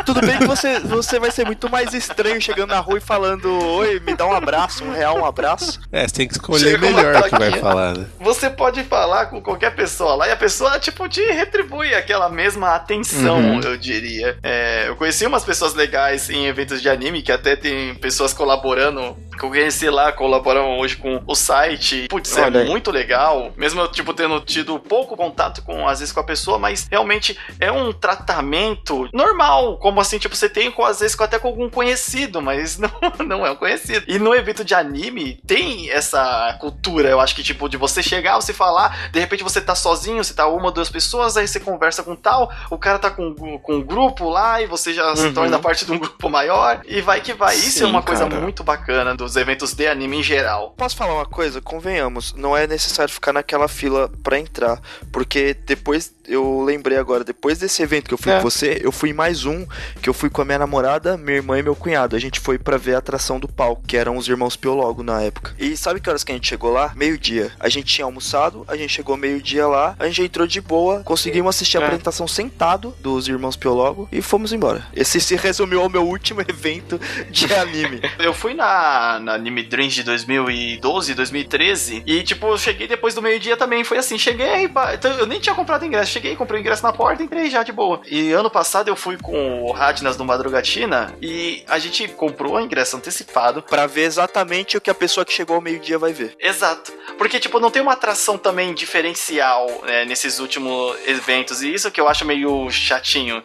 [0.04, 3.50] Tudo bem que você, você vai ser muito mais estranho chegando na rua e falando:
[3.76, 5.80] Oi, me dá um abraço, um real, um abraço.
[5.92, 8.06] É, você tem que escolher Chega melhor o que vai falar, né?
[8.20, 12.74] Você pode falar com qualquer pessoa lá e a pessoa, tipo, te retribui aquela mesma
[12.74, 12.93] atenção,
[13.36, 13.60] Uhum.
[13.60, 14.36] eu diria.
[14.42, 19.16] É, eu conheci umas pessoas legais em eventos de anime, que até tem pessoas colaborando,
[19.36, 22.06] que eu conheci lá, colaboram hoje com o site.
[22.08, 22.68] Putz, é Olha aí.
[22.68, 23.52] muito legal.
[23.56, 27.36] Mesmo eu, tipo, tendo tido pouco contato com, às vezes, com a pessoa, mas realmente
[27.60, 29.78] é um tratamento normal.
[29.78, 32.90] Como assim, tipo, você tem, com, às vezes, com- até com algum conhecido, mas não,
[33.26, 34.04] não é um conhecido.
[34.08, 38.36] E no evento de anime, tem essa cultura, eu acho que, tipo, de você chegar,
[38.36, 41.60] você falar, de repente você tá sozinho, você tá uma ou duas pessoas, aí você
[41.60, 45.24] conversa com tal, o cara tá com, com um grupo lá, e você já se
[45.26, 45.34] Uhum.
[45.34, 47.54] torna parte de um grupo maior, e vai que vai.
[47.56, 48.40] Isso é uma coisa cara.
[48.40, 50.74] muito bacana dos eventos de anime em geral.
[50.76, 51.60] Posso falar uma coisa?
[51.60, 54.80] Convenhamos, não é necessário ficar naquela fila pra entrar,
[55.12, 58.36] porque depois eu lembrei agora, depois desse evento que eu fui É.
[58.36, 59.66] com você, eu fui em mais um
[60.00, 62.16] que eu fui com a minha namorada, minha irmã e meu cunhado.
[62.16, 65.20] A gente foi pra ver a atração do palco, que eram os irmãos Piologo na
[65.20, 65.54] época.
[65.58, 66.92] E sabe que horas que a gente chegou lá?
[66.96, 67.52] Meio-dia.
[67.60, 71.54] A gente tinha almoçado, a gente chegou meio-dia lá, a gente entrou de boa, conseguimos
[71.54, 71.84] assistir a É.
[71.84, 74.86] apresentação sentado dos irmãos Piologo e fomos embora.
[74.94, 76.98] Esse se resumiu ao meu último evento
[77.30, 78.00] de anime.
[78.18, 83.22] Eu fui na, na Anime Dreams de 2012, 2013, e tipo, eu cheguei depois do
[83.22, 83.84] meio-dia também.
[83.84, 87.22] Foi assim, cheguei, então, eu nem tinha comprado ingresso, cheguei, comprei o ingresso na porta
[87.22, 88.00] e entrei já de boa.
[88.06, 92.60] E ano passado eu fui com o Radnas do Madrugatina e a gente comprou o
[92.60, 93.62] ingresso antecipado.
[93.62, 96.36] Pra ver exatamente o que a pessoa que chegou ao meio-dia vai ver.
[96.38, 96.92] Exato.
[97.18, 101.62] Porque, tipo, não tem uma atração também diferencial né, nesses últimos eventos.
[101.62, 103.42] E isso que eu acho meio chatinho.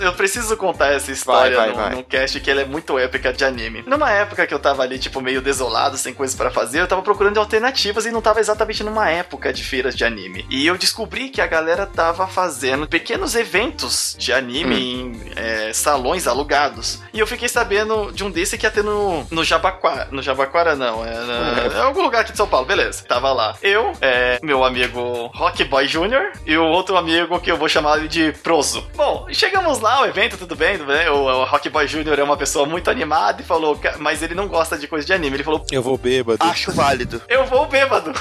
[0.00, 1.90] Eu preciso contar essa história vai, num, vai.
[1.94, 3.82] num cast que ela é muito épica de anime.
[3.86, 7.02] Numa época que eu tava ali, tipo, meio desolado, sem coisas pra fazer, eu tava
[7.02, 10.46] procurando alternativas e não tava exatamente numa época de feiras de anime.
[10.50, 16.26] E eu descobri que a galera tava fazendo pequenos eventos de anime em é, salões
[16.26, 17.00] alugados.
[17.12, 20.08] E eu fiquei sabendo de um desse que ia ter no, no Jabaquara.
[20.10, 21.04] No Jabaquara, não.
[21.04, 23.04] É, na- é algum lugar aqui de São Paulo, beleza.
[23.04, 23.56] Tava lá.
[23.62, 26.32] Eu, é, meu amigo Rock Boy Jr.
[26.46, 28.86] e o outro amigo que eu vou chamar de Proso.
[28.94, 31.08] Bom, chegamos lá, o evento, tudo bem, tudo bem.
[31.08, 32.18] O, o Rock Boy Jr.
[32.18, 35.12] é uma pessoa muito animada e falou, "Ca- mas ele não gosta de coisa de
[35.12, 35.36] anime.
[35.36, 36.38] Ele falou, Eu vou bêbado.
[36.44, 37.20] Acho válido.
[37.28, 38.12] eu vou bêbado.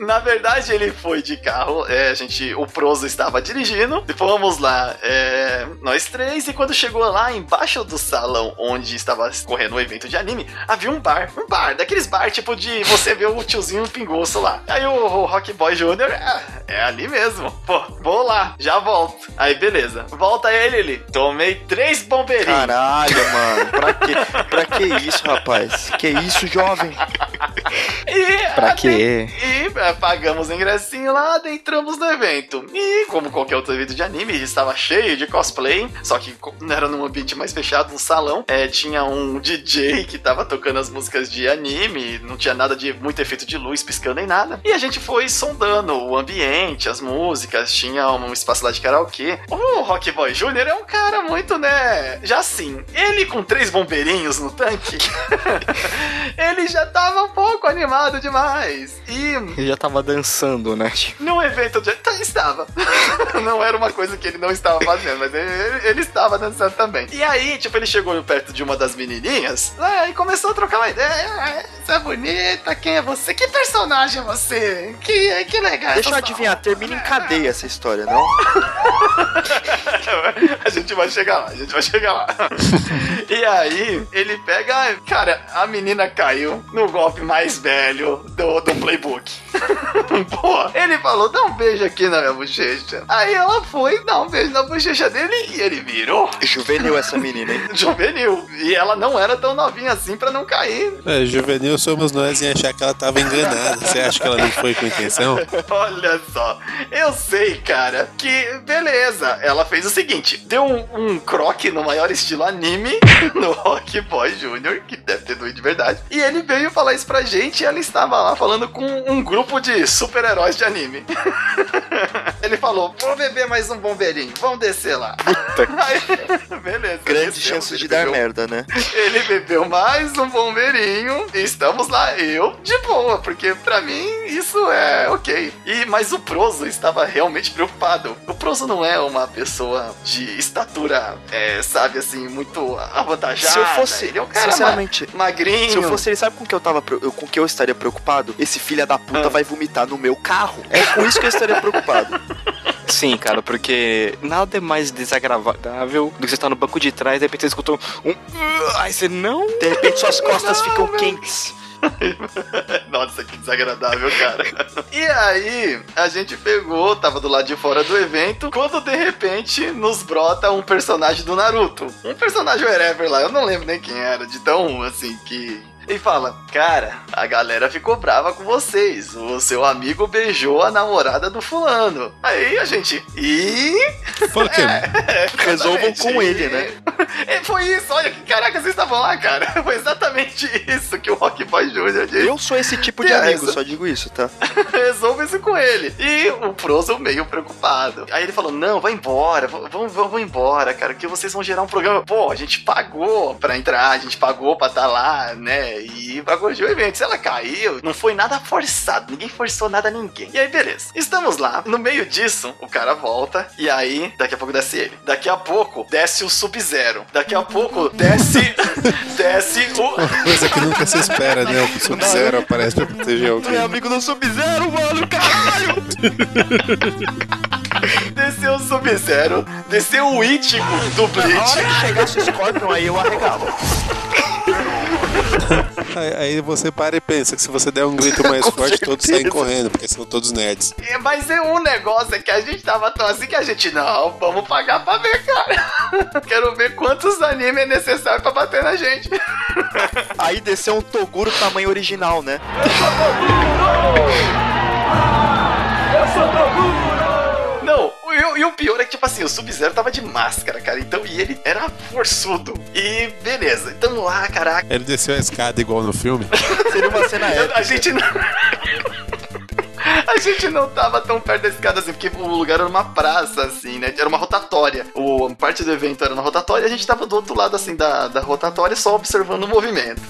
[0.00, 1.84] Na verdade, ele foi de carro.
[1.88, 4.04] é, a gente, o Proso estava dirigindo.
[4.16, 6.48] Fomos lá, é, nós três.
[6.48, 10.90] E quando chegou lá embaixo do salão onde estava correndo o evento de anime, havia
[10.90, 11.30] um bar.
[11.36, 14.62] Um bar, daqueles bar tipo de você ver o tiozinho pingoço lá.
[14.68, 16.10] Aí o, o Rock Boy Jr.
[16.12, 17.50] "Ah, é ali mesmo.
[17.66, 19.32] Pô, vou lá, já volto.
[19.36, 19.73] Aí beleza.
[20.10, 20.98] Volta ele, ele.
[21.12, 22.46] Tomei três bombeirinhos.
[22.60, 23.70] Caralho, mano.
[23.70, 24.14] Pra que,
[24.50, 25.90] pra que isso, rapaz?
[25.98, 26.92] Que isso, jovem?
[28.06, 29.28] E Pra ade- quê?
[29.42, 32.64] E é, pagamos o ingressinho lá, adentramos no evento.
[32.72, 36.34] E como qualquer outro evento de anime, estava cheio de cosplay, só que
[36.70, 38.44] era num ambiente mais fechado, um salão.
[38.46, 42.92] É, tinha um DJ que tava tocando as músicas de anime, não tinha nada de
[42.92, 44.60] muito efeito de luz piscando nem nada.
[44.64, 49.38] E a gente foi sondando o ambiente, as músicas, tinha um espaço lá de karaokê.
[49.50, 50.66] O Rock Boy Jr.
[50.68, 52.18] é um cara muito, né?
[52.22, 54.98] Já assim, ele com três bombeirinhos no tanque,
[56.36, 59.00] ele já tava um pouco animado demais.
[59.08, 60.92] E Ele já tava dançando, né?
[61.20, 61.92] Num evento de.
[61.92, 62.66] Tá, estava.
[63.42, 67.06] não era uma coisa que ele não estava fazendo, mas ele, ele- estava dançando também.
[67.12, 70.78] E aí, tipo, ele chegou perto de uma das menininhas é, e começou a trocar
[70.78, 71.26] uma ideia.
[71.38, 73.34] "Ah, Você é bonita, quem é você?
[73.34, 74.94] Que personagem é você?
[75.00, 75.94] Que, que legal.
[75.94, 78.24] Deixa eu adivinhar, roupa." termina em cadeia essa história, não?
[80.64, 82.26] a gente vai chegar lá, a gente vai chegar lá.
[83.28, 84.96] e aí, ele pega.
[85.06, 89.43] Cara, a menina caiu no golpe mais velho do, do playbook.
[90.30, 93.04] Pô, ele falou: dá um beijo aqui na minha bochecha.
[93.08, 96.30] Aí ela foi dar um beijo na bochecha dele e ele virou.
[96.42, 97.60] Juvenil essa menina, hein?
[97.72, 98.46] Juvenil.
[98.62, 100.94] E ela não era tão novinha assim pra não cair.
[101.06, 103.76] É, juvenil somos nós em achar que ela tava enganada.
[103.76, 105.38] Você acha que ela não foi com intenção?
[105.70, 106.58] Olha só,
[106.90, 109.26] eu sei, cara, que beleza.
[109.42, 112.98] Ela fez o seguinte: deu um, um croque no maior estilo anime
[113.34, 116.00] no Rock Boy Jr., que deve ter doído de verdade.
[116.10, 119.43] E ele veio falar isso pra gente e ela estava lá falando com um grupo
[119.60, 121.04] de super-heróis de anime.
[122.42, 125.16] ele falou: vou beber mais um bombeirinho, vamos descer lá.
[125.86, 127.00] Aí, beleza.
[127.04, 128.66] Grande chance de dar merda, né?
[128.92, 134.70] ele bebeu mais um bombeirinho e estamos lá, eu de boa, porque pra mim isso
[134.70, 135.52] é ok.
[135.64, 138.16] E mas o Proso estava realmente preocupado.
[138.26, 143.52] O Proso não é uma pessoa de estatura, é, sabe assim, muito avantajada.
[143.52, 145.70] Se eu fosse, ele é um cara sinceramente, ma- magrinho.
[145.70, 148.34] se eu fosse ele, sabe com que eu tava, com que eu estaria preocupado?
[148.38, 149.28] Esse filho da puta.
[149.34, 150.62] Vai vomitar no meu carro.
[150.70, 152.20] É com isso que eu estaria preocupado.
[152.86, 157.16] Sim, cara, porque nada é mais desagradável do que você estar no banco de trás
[157.16, 158.14] e de repente você escutou um.
[158.76, 159.46] Aí você não.
[159.58, 161.52] De repente suas costas ficam quentes.
[162.88, 164.44] Nossa, que desagradável, cara.
[164.92, 169.66] e aí, a gente pegou, tava do lado de fora do evento, quando de repente
[169.72, 171.86] nos brota um personagem do Naruto.
[172.04, 175.60] Um personagem wherever lá, eu não lembro nem quem era, de tão assim que.
[175.86, 179.14] E fala, cara, a galera ficou brava com vocês.
[179.14, 182.12] O seu amigo beijou a namorada do fulano.
[182.22, 183.04] Aí a gente.
[183.16, 183.74] E.
[184.32, 184.66] Fuck him.
[185.38, 186.02] Resolvam Exatamente.
[186.02, 186.72] com ele, né?
[187.26, 189.46] É, foi isso, olha que caraca, vocês estavam lá, cara.
[189.64, 192.06] Foi exatamente isso que o Rock Boy Jr.
[192.06, 192.26] disse.
[192.26, 194.28] Eu sou esse tipo de É, amigo, essa- só digo isso, tá?
[194.72, 195.94] Resolve isso com ele.
[195.98, 198.06] E o Proso meio preocupado.
[198.10, 201.66] Aí ele falou: Não, vai embora, vamos, vamos embora, cara, que vocês vão gerar um
[201.66, 202.02] programa.
[202.02, 205.73] Pô, a gente pagou pra entrar, a gente pagou pra estar lá, né?
[205.80, 206.96] E pagou o evento.
[206.96, 210.30] Se ela caiu, não foi nada forçado, ninguém forçou nada a ninguém.
[210.32, 210.86] E aí, beleza.
[210.94, 211.62] Estamos lá.
[211.66, 213.46] No meio disso, o cara volta.
[213.58, 214.92] E aí, daqui a pouco desce ele.
[215.04, 217.04] Daqui a pouco, desce o Sub-Zero.
[217.12, 218.54] Daqui a pouco, desce.
[219.16, 220.24] desce o.
[220.24, 221.62] Coisa que nunca se espera, né?
[221.62, 223.56] O Sub-Zero aparece pra proteger Tu é alguém.
[223.58, 225.84] amigo do Sub-Zero, mano, caralho!
[228.14, 229.44] Desceu o Sub-Zero.
[229.68, 230.64] Desceu o Ítico
[230.96, 231.58] do Na Bleach.
[231.58, 233.46] hora que chegasse o Scorpion, aí eu arregava.
[236.18, 239.22] Aí, você para e pensa que se você der um grito mais forte, todos saem
[239.22, 239.30] certeza.
[239.36, 240.74] correndo, porque são todos nerds.
[240.82, 243.70] É, Mas é um negócio é que a gente tava tão assim que a gente,
[243.72, 246.20] não, vamos pagar pra ver, cara.
[246.26, 249.08] Quero ver quantos animes é necessário pra bater na gente.
[250.18, 252.40] Aí desceu um Toguro tamanho original, né?
[253.58, 253.96] Não,
[255.96, 256.53] eu,
[258.36, 260.78] e o pior é que, tipo assim, o Sub-Zero tava de máscara, cara.
[260.80, 262.54] Então, e ele era forçudo.
[262.74, 264.66] E beleza, tamo lá, caraca.
[264.72, 266.26] Ele desceu a escada igual no filme.
[266.72, 267.58] Seria uma cena épica.
[267.58, 268.00] a gente não.
[270.06, 273.44] A gente não tava tão perto da escada assim, porque o lugar era uma praça,
[273.44, 273.92] assim, né?
[273.96, 274.86] Era uma rotatória.
[274.94, 277.76] O, parte do evento era na rotatória e a gente tava do outro lado, assim,
[277.76, 280.00] da, da rotatória, só observando o movimento.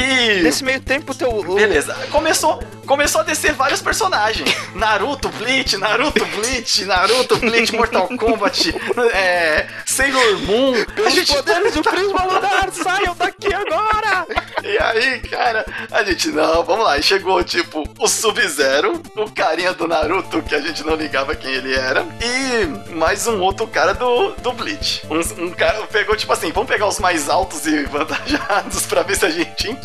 [0.00, 0.42] E.
[0.42, 1.28] Nesse meio tempo, teu.
[1.30, 4.48] o- Beleza, começou, começou a descer vários personagens.
[4.74, 8.74] Naruto, Bleach, Naruto, Bleach, Naruto, Bleach, Mortal Kombat,
[9.12, 10.74] é, Sailor Moon.
[11.04, 14.26] A gente, poderes do Prisma Lunar, saiam daqui agora!
[14.62, 16.98] e aí, cara, a gente, não, vamos lá.
[16.98, 21.52] E chegou, tipo, o Sub-Zero, o carinha do Naruto, que a gente não ligava quem
[21.52, 25.02] ele era, e mais um outro cara do, do Bleach.
[25.10, 29.16] Um, um cara pegou, tipo assim, vamos pegar os mais altos e vantajados pra ver
[29.16, 29.76] se a gente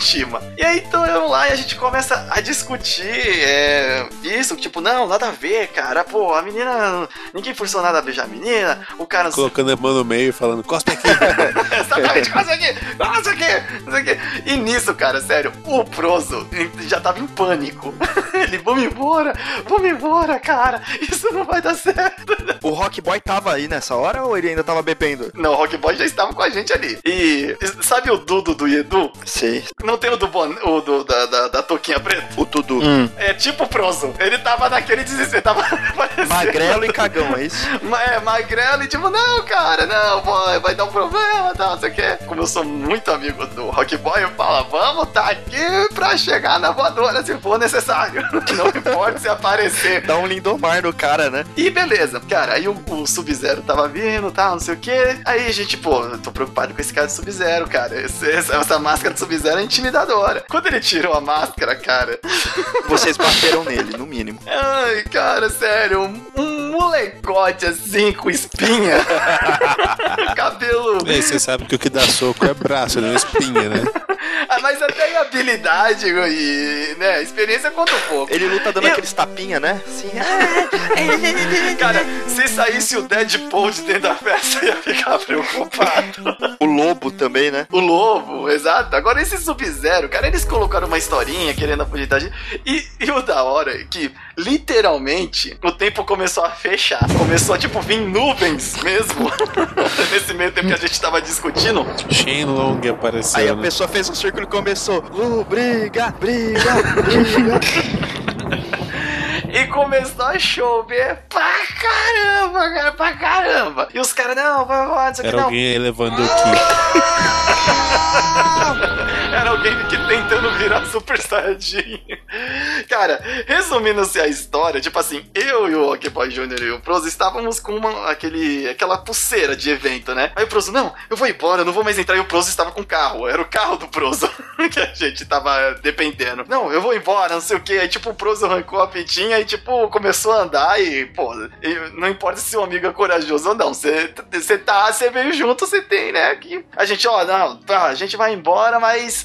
[0.55, 5.07] E aí, então, vamos lá e a gente começa a discutir é, isso, tipo, não,
[5.07, 6.03] nada a ver, cara.
[6.03, 9.31] Pô, a menina, ninguém forçou nada a beijar a menina, o cara...
[9.31, 11.07] Colocando a mão no meio e falando, cospe aqui.
[11.79, 14.19] Exatamente, quase aqui, quase aqui, quase aqui.
[14.45, 16.47] E nisso, cara, sério, o Prozo
[16.81, 17.91] já tava em pânico.
[18.33, 19.33] Ele, vamos embora,
[19.67, 22.35] vamos embora, cara, isso não vai dar certo.
[22.61, 25.31] O Rock Boy tava aí nessa hora ou ele ainda tava bebendo?
[25.33, 26.99] Não, o Rock Boy já estava com a gente ali.
[27.05, 29.11] E sabe o Dudo do Edu?
[29.25, 29.63] Sei.
[29.86, 30.54] Não tem o do, bon...
[30.63, 32.28] o do da, da, da touquinha preta?
[32.38, 32.80] O Tudu.
[33.17, 34.13] É tipo o Prozo.
[34.19, 35.63] Ele tava naquele desespero, tava
[36.28, 37.58] Magrelo e cagão, é isso?
[37.84, 41.80] Ma- É, magrelo e tipo, não, cara, não, vai, vai dar um problema, tal, não
[41.80, 42.17] sei o quê.
[42.28, 45.58] Como eu sou muito amigo do Rock Boy, eu falo, vamos tá aqui
[45.93, 48.21] pra chegar na voadora se for necessário.
[48.56, 50.02] Não importa se aparecer.
[50.02, 51.43] Dá um lindomar no cara, né?
[51.58, 55.17] E beleza, cara, aí o, o Sub-Zero tava vindo, tal, não sei o quê.
[55.26, 58.00] Aí a gente, pô, eu tô preocupado com esse cara de Sub-Zero, cara.
[58.02, 60.43] Esse- essa, essa máscara de Sub-Zero é intimidadora.
[60.49, 62.19] Quando ele tirou a máscara, cara,
[62.88, 64.39] Vocês bateram nele, no mínimo.
[64.47, 68.97] Ai, cara, sério, um, um molecote assim com espinha.
[70.35, 70.99] Cabelo.
[71.07, 73.83] Aí você sabe que o que dá soco é braço, não é espinha, né?
[74.47, 78.33] Ah, mas até habilidade e, né, experiência conta um pouco.
[78.33, 79.81] Ele luta dando Eu- aqueles tapinha, né?
[79.88, 80.09] Sim.
[81.79, 86.38] Cara, se saísse o Deadpool de dentro da festa, eu ia ficar preocupado.
[86.59, 87.67] O lobo também, né?
[87.71, 88.95] O lobo, exato.
[88.95, 92.34] Agora esse Sub-Zero, cara, eles colocaram uma historinha querendo aposentar a gente.
[92.65, 97.06] E, e o da hora é que, literalmente, o tempo começou a fechar.
[97.17, 99.32] Começou a, tipo, vir nuvens mesmo.
[100.12, 101.86] Nesse meio tempo que a gente tava discutindo.
[102.10, 103.39] Shenlong apareceu.
[103.39, 103.62] Aí a né?
[103.63, 104.99] pessoa fez um círculo e começou.
[104.99, 107.60] Uh, briga, briga, briga.
[109.47, 113.88] E começou a chover pra caramba, cara, pra caramba.
[113.93, 115.43] E os caras, não, vai, vai, não sei o que, Era não.
[115.45, 116.36] alguém aí levando o Ki.
[119.36, 122.02] Era alguém que tentando virar Super Saiyajin.
[122.88, 126.63] Cara, resumindo-se a história, tipo assim, eu e o Okboy Jr.
[126.63, 130.32] e o Prozo estávamos com uma, aquele, aquela pulseira de evento, né?
[130.38, 132.15] Aí o Prozo, não, eu vou embora, eu não vou mais entrar.
[132.15, 134.30] E o Prozo estava com o carro, era o carro do Prozo
[134.71, 136.45] que a gente tava dependendo.
[136.48, 137.78] Não, eu vou embora, não sei o que.
[137.78, 141.36] Aí, tipo, o Prozo arrancou a pitinha e, tipo, começou a andar e, pô,
[141.93, 145.65] não importa se o amigo é corajoso ou não, você você tá, você veio junto,
[145.65, 146.36] você tem, né?
[146.36, 149.24] Que a gente, ó, não, tá, a gente vai embora, mas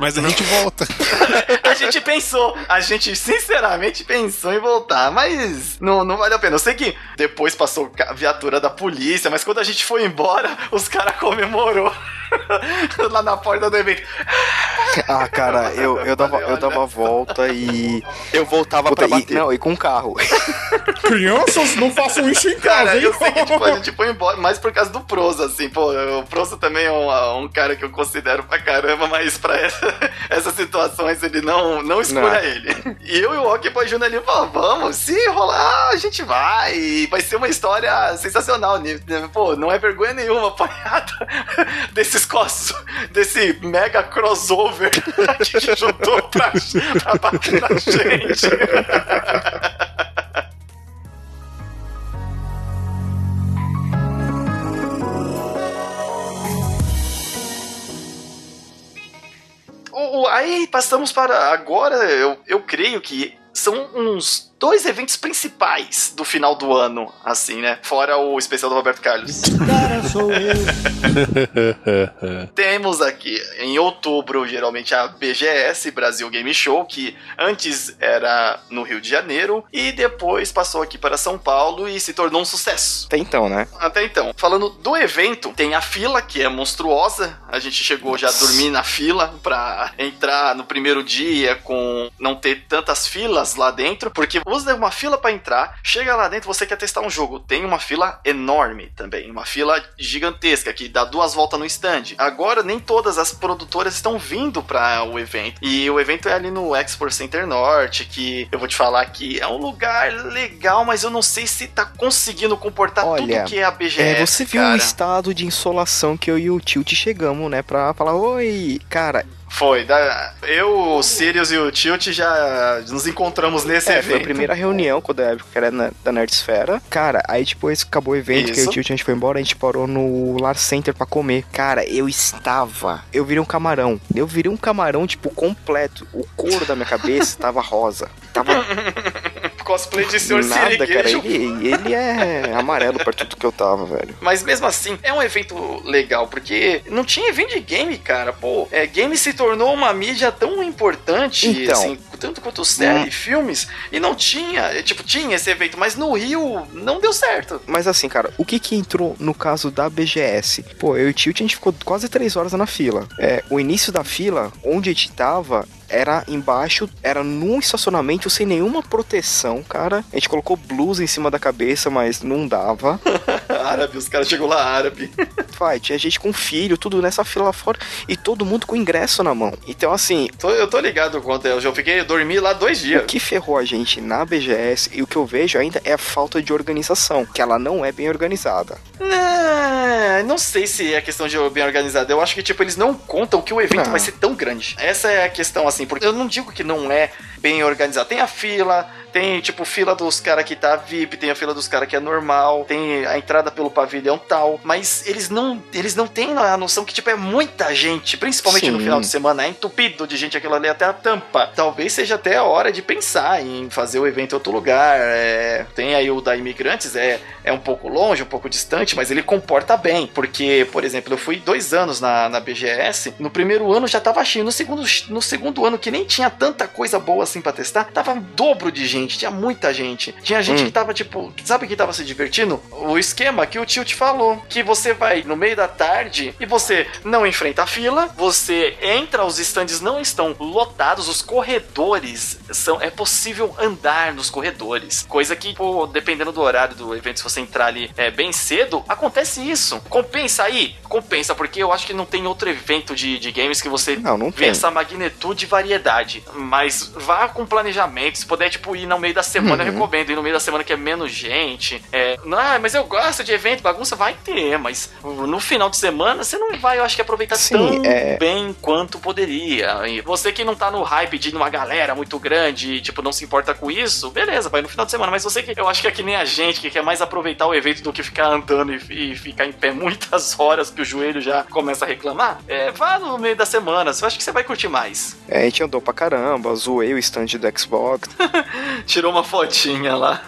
[0.00, 0.86] Mas a gente volta.
[1.62, 6.54] a gente pensou, a gente sinceramente pensou em voltar, mas não, não vale a pena.
[6.54, 10.56] Eu sei que depois passou a viatura da polícia, mas quando a gente foi embora,
[10.70, 11.92] os caras comemorou
[13.10, 14.02] lá na porta do evento.
[15.06, 19.20] Ah, cara, eu, eu, dava, eu dava a volta e eu voltava Puta, pra e,
[19.20, 19.34] bater.
[19.36, 20.14] não, e com carro.
[21.02, 23.02] Crianças, não façam isso em casa, Cara, hein?
[23.04, 25.92] eu sei que tipo, a gente foi embora, mais por causa do Proza, assim, pô,
[25.92, 29.89] o Proza também é um, um cara que eu considero pra caramba, mas pra essa-
[30.30, 32.38] essas situações ele não, não escolha Não.
[32.38, 32.96] ele.
[33.02, 34.02] E eu e o Rock Boy Jr.
[34.02, 38.98] ali, pô, vamos, se rolar, a gente vai, e vai ser uma história sensacional, né?
[39.32, 41.12] pô, não é vergonha nenhuma apanhada
[41.92, 42.74] desses costos,
[43.10, 44.90] desse mega crossover
[45.44, 46.52] que juntou pra,
[47.02, 48.48] pra bater na gente.
[60.40, 66.54] Aí passamos para agora, eu, eu creio que são uns dois eventos principais do final
[66.54, 67.78] do ano, assim, né?
[67.82, 69.40] Fora o especial do Roberto Carlos.
[72.54, 79.00] Temos aqui em outubro, geralmente, a BGS, Brasil Game Show, que antes era no Rio
[79.00, 83.06] de Janeiro e depois passou aqui para São Paulo e se tornou um sucesso.
[83.06, 83.66] Até então, né?
[83.78, 87.38] Até então, falando do evento, tem a fila, que é monstruosa.
[87.48, 92.36] A gente chegou já a dormir na fila pra entrar no primeiro dia com não
[92.36, 96.66] ter tantas filas lá dentro, porque usa uma fila pra entrar, chega lá dentro, você
[96.66, 97.40] quer testar um jogo.
[97.40, 102.14] Tem uma fila enorme também, uma fila gigantesca que dá duas voltas no stand.
[102.18, 105.60] Agora, nem todas as produtoras estão vindo para o evento.
[105.62, 109.40] E o evento é ali no Expo Center Norte, que eu vou te falar que
[109.40, 113.58] é um lugar legal, mas eu não sei se tá conseguindo comportar Olha, tudo que
[113.58, 114.00] é a BGS.
[114.00, 114.74] É, você viu cara.
[114.74, 117.62] o estado de insolação que eu e o Tilt chegamos, né?
[117.62, 119.24] Pra falar, oi, cara.
[119.52, 124.06] Foi, da, eu, o Sirius e o Tilt já nos encontramos nesse É, evento.
[124.12, 126.80] foi a primeira reunião quando a época que era na, da Nerdsfera.
[126.88, 128.70] Cara, aí depois acabou o evento, que Isso.
[128.70, 131.44] o Tilt a gente foi embora, a gente parou no Lar Center pra comer.
[131.52, 133.02] Cara, eu estava.
[133.12, 134.00] Eu virei um camarão.
[134.14, 136.06] Eu virei um camarão, tipo, completo.
[136.12, 138.08] O couro da minha cabeça tava rosa.
[138.32, 138.52] Tava
[139.64, 140.44] Cosplay de Sr.
[140.44, 141.10] nada, cara.
[141.10, 144.14] Ele, ele é amarelo perto do que eu tava, velho.
[144.20, 148.32] Mas mesmo assim, é um evento legal, porque não tinha evento de game, cara.
[148.32, 151.74] Pô, é, game se tornou uma mídia tão importante, Então.
[151.74, 155.96] assim, tanto quanto série, e filmes, e não tinha, é, tipo, tinha esse evento, mas
[155.96, 157.60] no Rio não deu certo.
[157.66, 160.62] Mas assim, cara, o que que entrou no caso da BGS?
[160.78, 163.08] Pô, eu e o Tilt, a gente ficou quase três horas na fila.
[163.18, 168.46] É, o início da fila, onde a gente tava, era embaixo, era num estacionamento sem
[168.46, 170.04] nenhuma proteção, cara.
[170.12, 173.00] A gente colocou blusa em cima da cabeça, mas não dava.
[173.64, 175.10] árabe, os caras chegou lá árabe.
[175.58, 177.78] Vai, tinha gente com filho, tudo nessa fila lá fora,
[178.08, 179.52] e todo mundo com ingresso na mão.
[179.66, 182.78] Então, assim, Tô- eu tô ligado quanto é, eu já fiquei, eu dormi lá dois
[182.80, 183.02] dias.
[183.02, 185.98] o que ferrou a gente na BGS, e o que eu vejo ainda é a
[185.98, 188.78] falta de organização, que ela não é bem organizada.
[188.98, 192.10] Não, não sei se é questão de bem organizado.
[192.12, 193.90] Eu acho que, tipo, eles não contam que o evento Não.
[193.90, 194.74] vai ser tão grande.
[194.78, 198.08] Essa é a questão, assim, porque eu não digo que não é bem organizado.
[198.08, 201.68] Tem a fila, tem, tipo, fila dos caras que tá VIP, tem a fila dos
[201.68, 206.06] caras que é normal, tem a entrada pelo pavilhão tal, mas eles não, eles não
[206.06, 208.84] têm a noção que, tipo, é muita gente, principalmente no Sim.
[208.84, 211.50] final de semana, é entupido de gente aquilo ali até a tampa.
[211.54, 214.98] Talvez seja até a hora de pensar em fazer o evento em outro lugar.
[215.00, 219.10] é, Tem aí o da Imigrantes, é, é um pouco longe, um pouco distante, mas
[219.10, 220.06] ele comporta bem.
[220.06, 223.14] Porque, por exemplo, eu fui dois anos na, na BGS.
[223.18, 224.44] No primeiro ano já tava cheio.
[224.44, 228.12] No segundo, no segundo ano, que nem tinha tanta coisa boa assim pra testar, tava
[228.12, 228.99] um dobro de gente.
[229.06, 230.12] Tinha muita gente.
[230.22, 230.66] Tinha gente Hum.
[230.66, 232.60] que tava, tipo, sabe que tava se divertindo?
[232.70, 234.42] O esquema que o tio te falou.
[234.48, 239.24] Que você vai no meio da tarde e você não enfrenta a fila, você entra,
[239.24, 242.80] os estandes não estão lotados, os corredores são.
[242.80, 245.04] É possível andar nos corredores.
[245.08, 248.84] Coisa que, pô, dependendo do horário do evento, se você entrar ali é, bem cedo,
[248.88, 249.80] acontece isso.
[249.88, 250.76] Compensa aí?
[250.88, 254.16] Compensa, porque eu acho que não tem outro evento de, de games que você Não,
[254.18, 254.48] não vê tem.
[254.48, 256.22] essa magnitude e variedade.
[256.34, 258.18] Mas vá com planejamento.
[258.18, 259.72] Se puder, tipo, ir no meio da semana, eu Uhum.
[259.74, 260.10] recomendo.
[260.10, 261.82] Ir no meio da semana que é menos gente.
[261.92, 264.58] É, ah, mas eu gosto de evento, bagunça, vai ter.
[264.58, 268.16] Mas no final de semana, você não vai, eu acho que aproveitar Sim, tão é-
[268.18, 269.86] bem quanto poderia.
[269.88, 273.00] E você que não tá no hype de ir numa galera muito grande e, tipo,
[273.02, 275.10] não se importa com isso, beleza, vai no final de semana.
[275.10, 277.46] Mas você que, eu acho que é que nem a gente, que quer mais aproveitar
[277.46, 280.84] o evento do que ficar andando e, e ficar em pé muitas horas que o
[280.84, 283.92] joelho já começa a reclamar, é, vá no meio da semana.
[284.00, 285.16] Eu acho que você vai curtir mais.
[285.28, 288.08] É, a gente andou pra caramba, zoei o stand do Xbox.
[288.86, 290.22] Tirou uma fotinha lá.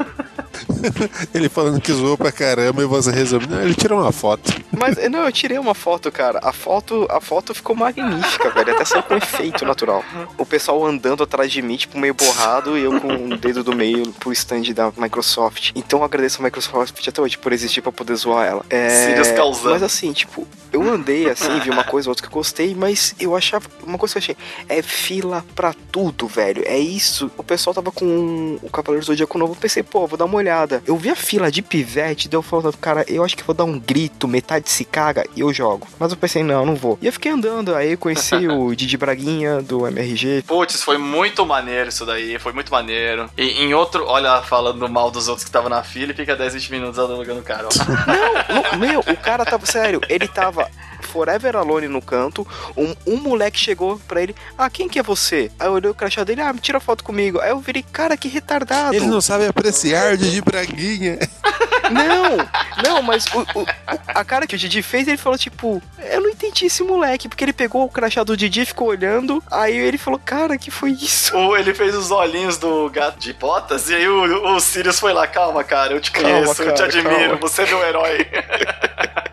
[1.35, 3.47] Ele falando que zoou pra caramba e você resume.
[3.47, 4.53] Não, ele tirou uma foto.
[4.71, 6.41] Mas, não, eu tirei uma foto, cara.
[6.43, 8.75] A foto, a foto ficou magnífica, velho.
[8.75, 10.05] Até saiu com efeito natural.
[10.37, 13.75] O pessoal andando atrás de mim, tipo, meio borrado, e eu com o dedo do
[13.75, 15.73] meio pro stand da Microsoft.
[15.75, 18.65] Então eu agradeço a Microsoft até hoje por existir pra poder zoar ela.
[18.69, 18.89] É...
[19.07, 19.71] Sirius causando.
[19.71, 23.37] Mas assim, tipo, eu andei assim, vi uma coisa, outra que eu gostei, mas eu
[23.37, 23.67] achava.
[23.85, 24.37] Uma coisa que eu achei.
[24.69, 26.63] É fila pra tudo, velho.
[26.67, 27.31] É isso.
[27.37, 29.53] O pessoal tava com o Cavaleiro Zodíaco novo.
[29.53, 30.83] Eu pensei, pô, vou dar uma olhada.
[30.87, 33.79] Eu vi a fila de pivete, deu falando, cara, eu acho que vou dar um
[33.79, 35.87] grito, metade se caga e eu jogo.
[35.99, 36.99] Mas eu pensei, não, não vou.
[37.01, 37.75] E eu fiquei andando.
[37.75, 40.45] Aí eu conheci o Didi Braguinha do MRG.
[40.47, 43.31] Putz, foi muito maneiro isso daí, foi muito maneiro.
[43.37, 46.55] E em outro, olha, falando mal dos outros que estavam na fila e fica 10,
[46.55, 47.69] 20 minutos alugando o cara.
[48.49, 50.69] Não, meu, o cara tava, sério, ele tava
[51.07, 52.47] forever alone no canto.
[52.77, 55.51] Um, um moleque chegou pra ele, ah, quem que é você?
[55.59, 57.41] Aí eu olhei o crachá dele, ah, me tira foto comigo.
[57.41, 58.95] Aí eu virei, cara, que retardado.
[58.95, 61.19] Ele não sabe apreciar de Braguinha.
[61.91, 62.39] Não,
[62.83, 63.67] não, mas o- o-
[64.07, 67.45] a cara que o Didi fez, ele falou tipo, eu não entendi esse moleque, porque
[67.45, 71.37] ele pegou o crachá do Didi, ficou olhando, aí ele falou, cara, que foi isso?
[71.37, 75.13] Ou ele fez os olhinhos do gato de botas e aí o, o Sirius foi
[75.13, 77.83] lá, calma, cara, eu te Calma, conheço, eu te cara, admiro, calma." você é meu
[77.85, 78.27] herói.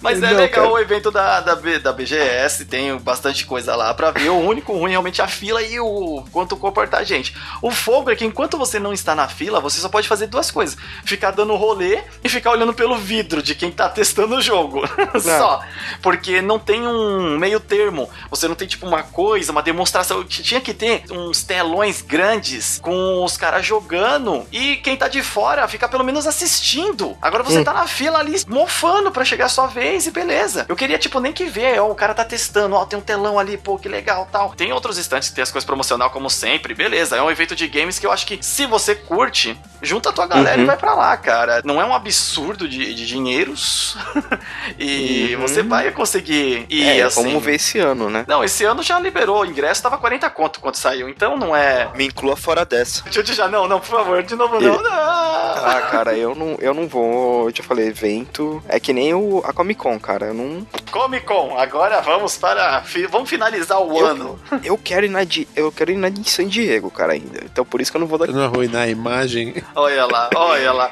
[0.00, 0.68] Mas é Não, legal cara.
[0.74, 4.30] o evento da, da, B- da BGS, tem bastante coisa lá pra ver.
[4.30, 7.36] O único ruim realmente é a fila e o quanto comportar a gente.
[7.60, 10.50] O fogo é que enquanto você não está na fila, você só pode fazer duas
[10.50, 14.82] coisas: ficar dando rolê e ficar olhando pelo vidro de quem tá testando o jogo.
[15.20, 15.60] só.
[16.00, 18.08] Porque não tem um meio termo.
[18.30, 20.24] Você não tem tipo uma coisa, uma demonstração.
[20.24, 25.66] Tinha que ter uns telões grandes com os caras jogando e quem tá de fora
[25.68, 27.16] fica pelo menos assistindo.
[27.20, 30.64] Agora você tá na fila ali mofando pra chegar a sua vez e beleza.
[30.68, 33.38] Eu queria, tipo, nem que ver, ó, o cara tá testando, ó, tem um telão
[33.38, 34.54] ali, pô, que legal tal.
[34.54, 37.16] Tem outros estantes que tem as coisas promocional como sempre, beleza.
[37.16, 40.26] É um evento de games que eu acho que se você curte, junta a tua
[40.26, 40.62] galera Uhum.
[40.64, 41.62] e vai pra lá, cara.
[41.64, 43.96] Não é um absurdo de, de dinheiros
[44.78, 45.40] e Uhum.
[45.42, 47.22] você vai conseguir ir É, assim.
[47.22, 48.24] vamos ver esse ano, né?
[48.28, 51.88] Não, esse ano já liberou, o ingresso tava 40 conto quando saiu, então não é.
[51.94, 53.02] Me inclua fora dessa.
[53.10, 54.90] Tio já não, não, por favor, de novo não, não.
[54.92, 57.46] Ah, cara, eu não, eu não vou.
[57.46, 58.62] Eu te falei, evento.
[58.68, 60.26] É que nem o, a Comic Con, cara.
[60.26, 60.66] Eu não.
[60.90, 62.82] Comic Con, agora vamos para.
[63.10, 64.38] Vamos finalizar o Eu- ano.
[64.62, 65.48] Eu quero ir na de.
[65.56, 67.40] Eu quero ir na de San Diego, cara, ainda.
[67.44, 68.26] Então por isso que eu não vou dar.
[68.28, 69.54] Não arruinar a imagem.
[69.74, 70.90] Olha lá, olha lá.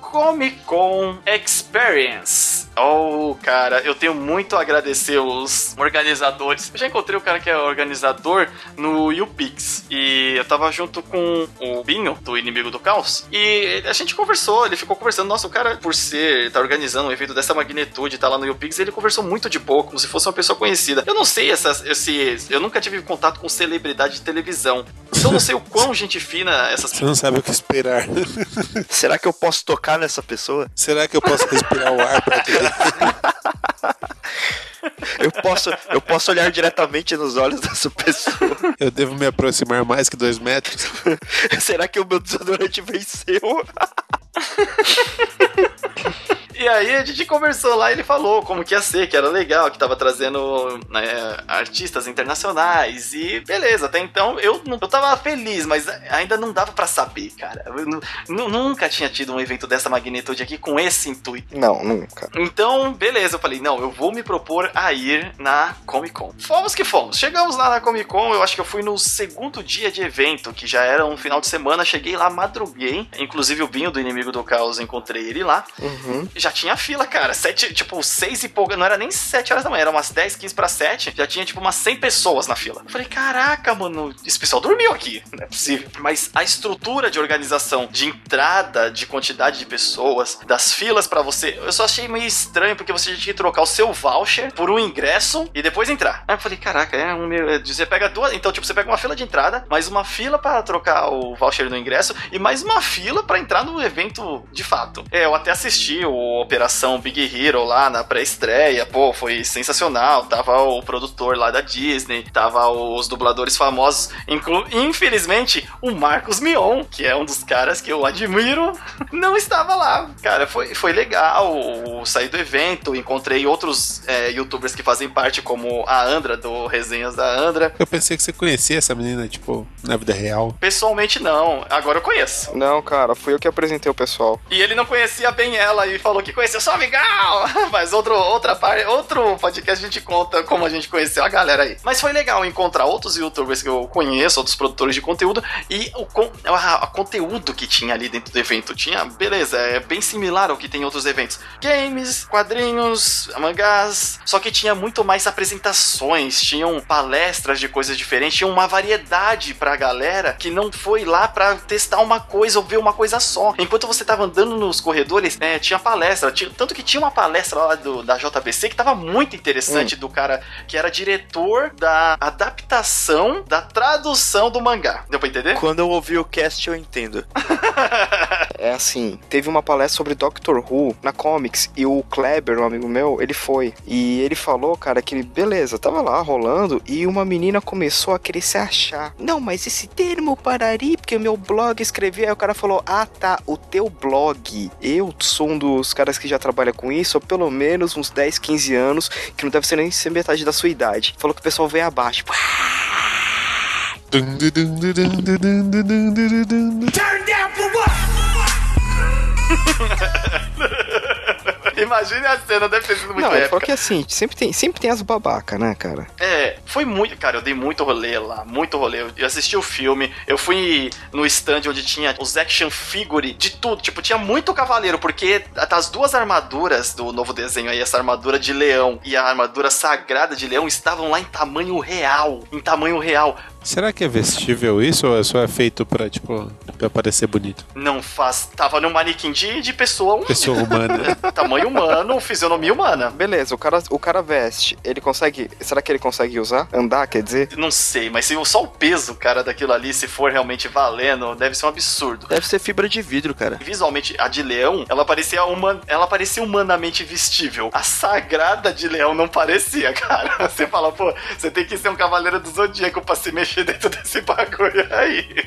[0.00, 2.68] Comic Con Experience.
[2.76, 6.70] Oh, cara, eu tenho muito a agradecer os organizadores.
[6.72, 9.84] Eu já encontrei o cara que é organizador no YouPix.
[9.90, 13.26] E eu tava junto com o Binho, do Inimigo do Caos.
[13.30, 15.28] E a gente conversou, ele ficou conversando.
[15.28, 18.78] Nossa, o cara, por ser, tá organizando um evento dessa magnitude, tá lá no YouPix,
[18.78, 21.04] ele conversou muito de pouco, como se fosse uma pessoa conhecida.
[21.06, 22.46] Eu não sei essas, esse.
[22.48, 24.84] Eu nunca tive contato com celebridade de televisão.
[25.10, 28.06] Então eu não sei o quão gente fina essas Você não sabe o que esperar.
[28.88, 30.70] Será que eu posso tocar nessa pessoa?
[30.74, 32.61] Será que eu posso respirar o ar pra ter?
[35.18, 38.56] Eu posso, eu posso olhar diretamente nos olhos dessa pessoa.
[38.78, 40.88] Eu devo me aproximar mais que dois metros?
[41.60, 43.38] Será que o meu desodorante venceu?
[46.62, 49.28] E aí a gente conversou lá e ele falou como que ia ser, que era
[49.28, 51.02] legal, que tava trazendo né,
[51.48, 56.86] artistas internacionais e beleza, até então eu, eu tava feliz, mas ainda não dava pra
[56.86, 57.64] saber, cara.
[57.66, 61.58] Eu nu- nu- nunca tinha tido um evento dessa magnitude aqui com esse intuito.
[61.58, 62.30] Não, nunca.
[62.36, 66.32] Então, beleza, eu falei, não, eu vou me propor a ir na Comic Con.
[66.38, 67.18] Fomos que fomos.
[67.18, 70.52] Chegamos lá na Comic Con, eu acho que eu fui no segundo dia de evento,
[70.52, 71.84] que já era um final de semana.
[71.84, 73.08] Cheguei lá, madruguei.
[73.18, 75.64] Inclusive o Binho do Inimigo do Caos, encontrei ele lá.
[75.80, 76.28] Uhum.
[76.36, 77.34] Já tinha fila, cara.
[77.34, 78.76] Sete, tipo, seis e pouco.
[78.76, 81.12] Não era nem sete horas da manhã, era umas 10, 15 para sete.
[81.16, 82.82] Já tinha, tipo, umas 100 pessoas na fila.
[82.84, 85.22] Eu falei, caraca, mano, esse pessoal dormiu aqui.
[85.32, 85.88] Não é possível.
[85.98, 91.58] Mas a estrutura de organização, de entrada, de quantidade de pessoas, das filas pra você,
[91.62, 94.78] eu só achei meio estranho, porque você tinha que trocar o seu voucher por um
[94.78, 96.24] ingresso e depois entrar.
[96.28, 97.64] Aí eu falei, caraca, é um meio.
[97.64, 98.32] Você pega duas.
[98.32, 101.68] Então, tipo, você pega uma fila de entrada, mais uma fila pra trocar o voucher
[101.68, 105.04] no ingresso e mais uma fila pra entrar no evento de fato.
[105.10, 110.24] É, eu até assisti o Operação Big Hero lá na pré-estreia, pô, foi sensacional.
[110.26, 116.84] Tava o produtor lá da Disney, tava os dubladores famosos, inclu infelizmente o Marcos Mion,
[116.84, 118.72] que é um dos caras que eu admiro,
[119.12, 120.10] não estava lá.
[120.22, 121.56] Cara, foi, foi legal.
[121.56, 126.66] o- Saí do evento, encontrei outros é, youtubers que fazem parte, como a Andra, do
[126.66, 127.72] Resenhas da Andra.
[127.78, 130.54] Eu pensei que você conhecia essa menina, tipo, na vida real.
[130.60, 131.64] Pessoalmente, não.
[131.70, 132.56] Agora eu conheço.
[132.56, 134.40] Não, cara, fui eu que apresentei o pessoal.
[134.50, 137.48] E ele não conhecia bem ela e falou que conheceu só legal.
[137.70, 138.58] Mas outro, outra
[138.88, 141.76] outro podcast a gente conta como a gente conheceu a galera aí.
[141.82, 146.06] Mas foi legal encontrar outros youtubers que eu conheço, outros produtores de conteúdo e o
[146.44, 148.74] a, a conteúdo que tinha ali dentro do evento.
[148.74, 151.40] Tinha, beleza, é bem similar ao que tem em outros eventos.
[151.60, 154.20] Games, quadrinhos, mangás.
[154.24, 159.76] Só que tinha muito mais apresentações, tinham palestras de coisas diferentes, tinha uma variedade pra
[159.76, 163.54] galera que não foi lá pra testar uma coisa ou ver uma coisa só.
[163.58, 166.11] Enquanto você tava andando nos corredores, é, tinha palestra.
[166.32, 170.08] Tinha- tanto que tinha uma palestra lá do, da JBC que tava muito interessante do
[170.08, 175.04] cara que era diretor da adaptação da tradução do mangá.
[175.10, 175.54] Deu pra entender?
[175.58, 177.24] Quando eu ouvir o cast, eu entendo.
[178.58, 182.88] É assim, teve uma palestra sobre Doctor Who na Comics e o Kleber, um amigo
[182.88, 183.74] meu, ele foi.
[183.84, 188.40] E ele falou, cara, que beleza, tava lá rolando e uma menina começou a querer
[188.40, 189.14] se achar.
[189.18, 192.26] Não, mas esse termo pararia porque o meu blog escrevia.
[192.26, 194.70] Aí o cara falou: Ah, tá, o teu blog.
[194.80, 198.38] Eu sou um dos caras que já trabalha com isso há pelo menos uns 10,
[198.38, 201.14] 15 anos, que não deve ser nem ser metade da sua idade.
[201.18, 202.24] Falou que o pessoal veio abaixo.
[204.10, 205.22] Dun, dun, dun, dun,
[211.92, 213.50] Imagine a cena, deve ter sido muito Não, ele épica.
[213.50, 216.06] falou que assim, sempre tem, sempre tem as babaca, né, cara?
[216.18, 217.16] É, Foi muito.
[217.18, 219.02] Cara, eu dei muito rolê lá, muito rolê.
[219.16, 223.82] Eu assisti o filme, eu fui no stand onde tinha os action figure de tudo.
[223.82, 228.52] Tipo, tinha muito cavaleiro, porque as duas armaduras do novo desenho aí, essa armadura de
[228.52, 232.42] leão e a armadura sagrada de leão, estavam lá em tamanho real.
[232.50, 233.36] Em tamanho real.
[233.62, 237.64] Será que é vestível isso ou é só é feito pra, tipo, pra parecer bonito?
[237.74, 238.50] Não faz.
[238.56, 240.26] Tava no manequim de, de pessoa humana.
[240.26, 241.14] Pessoa humana.
[241.32, 243.10] Tamanho humano, fisionomia humana.
[243.10, 245.50] Beleza, o cara, o cara veste, ele consegue.
[245.60, 246.68] Será que ele consegue usar?
[246.72, 247.50] Andar, quer dizer?
[247.56, 251.54] Não sei, mas se só o peso, cara, daquilo ali, se for realmente valendo, deve
[251.54, 252.26] ser um absurdo.
[252.26, 253.58] Deve ser fibra de vidro, cara.
[253.62, 257.70] Visualmente, a de leão, ela parecia uma, ela parecia humanamente vestível.
[257.72, 260.48] A sagrada de leão não parecia, cara.
[260.48, 263.90] Você fala, pô, você tem que ser um cavaleiro do zodíaco pra se mexer dentro
[263.90, 265.44] desse bagulho aí.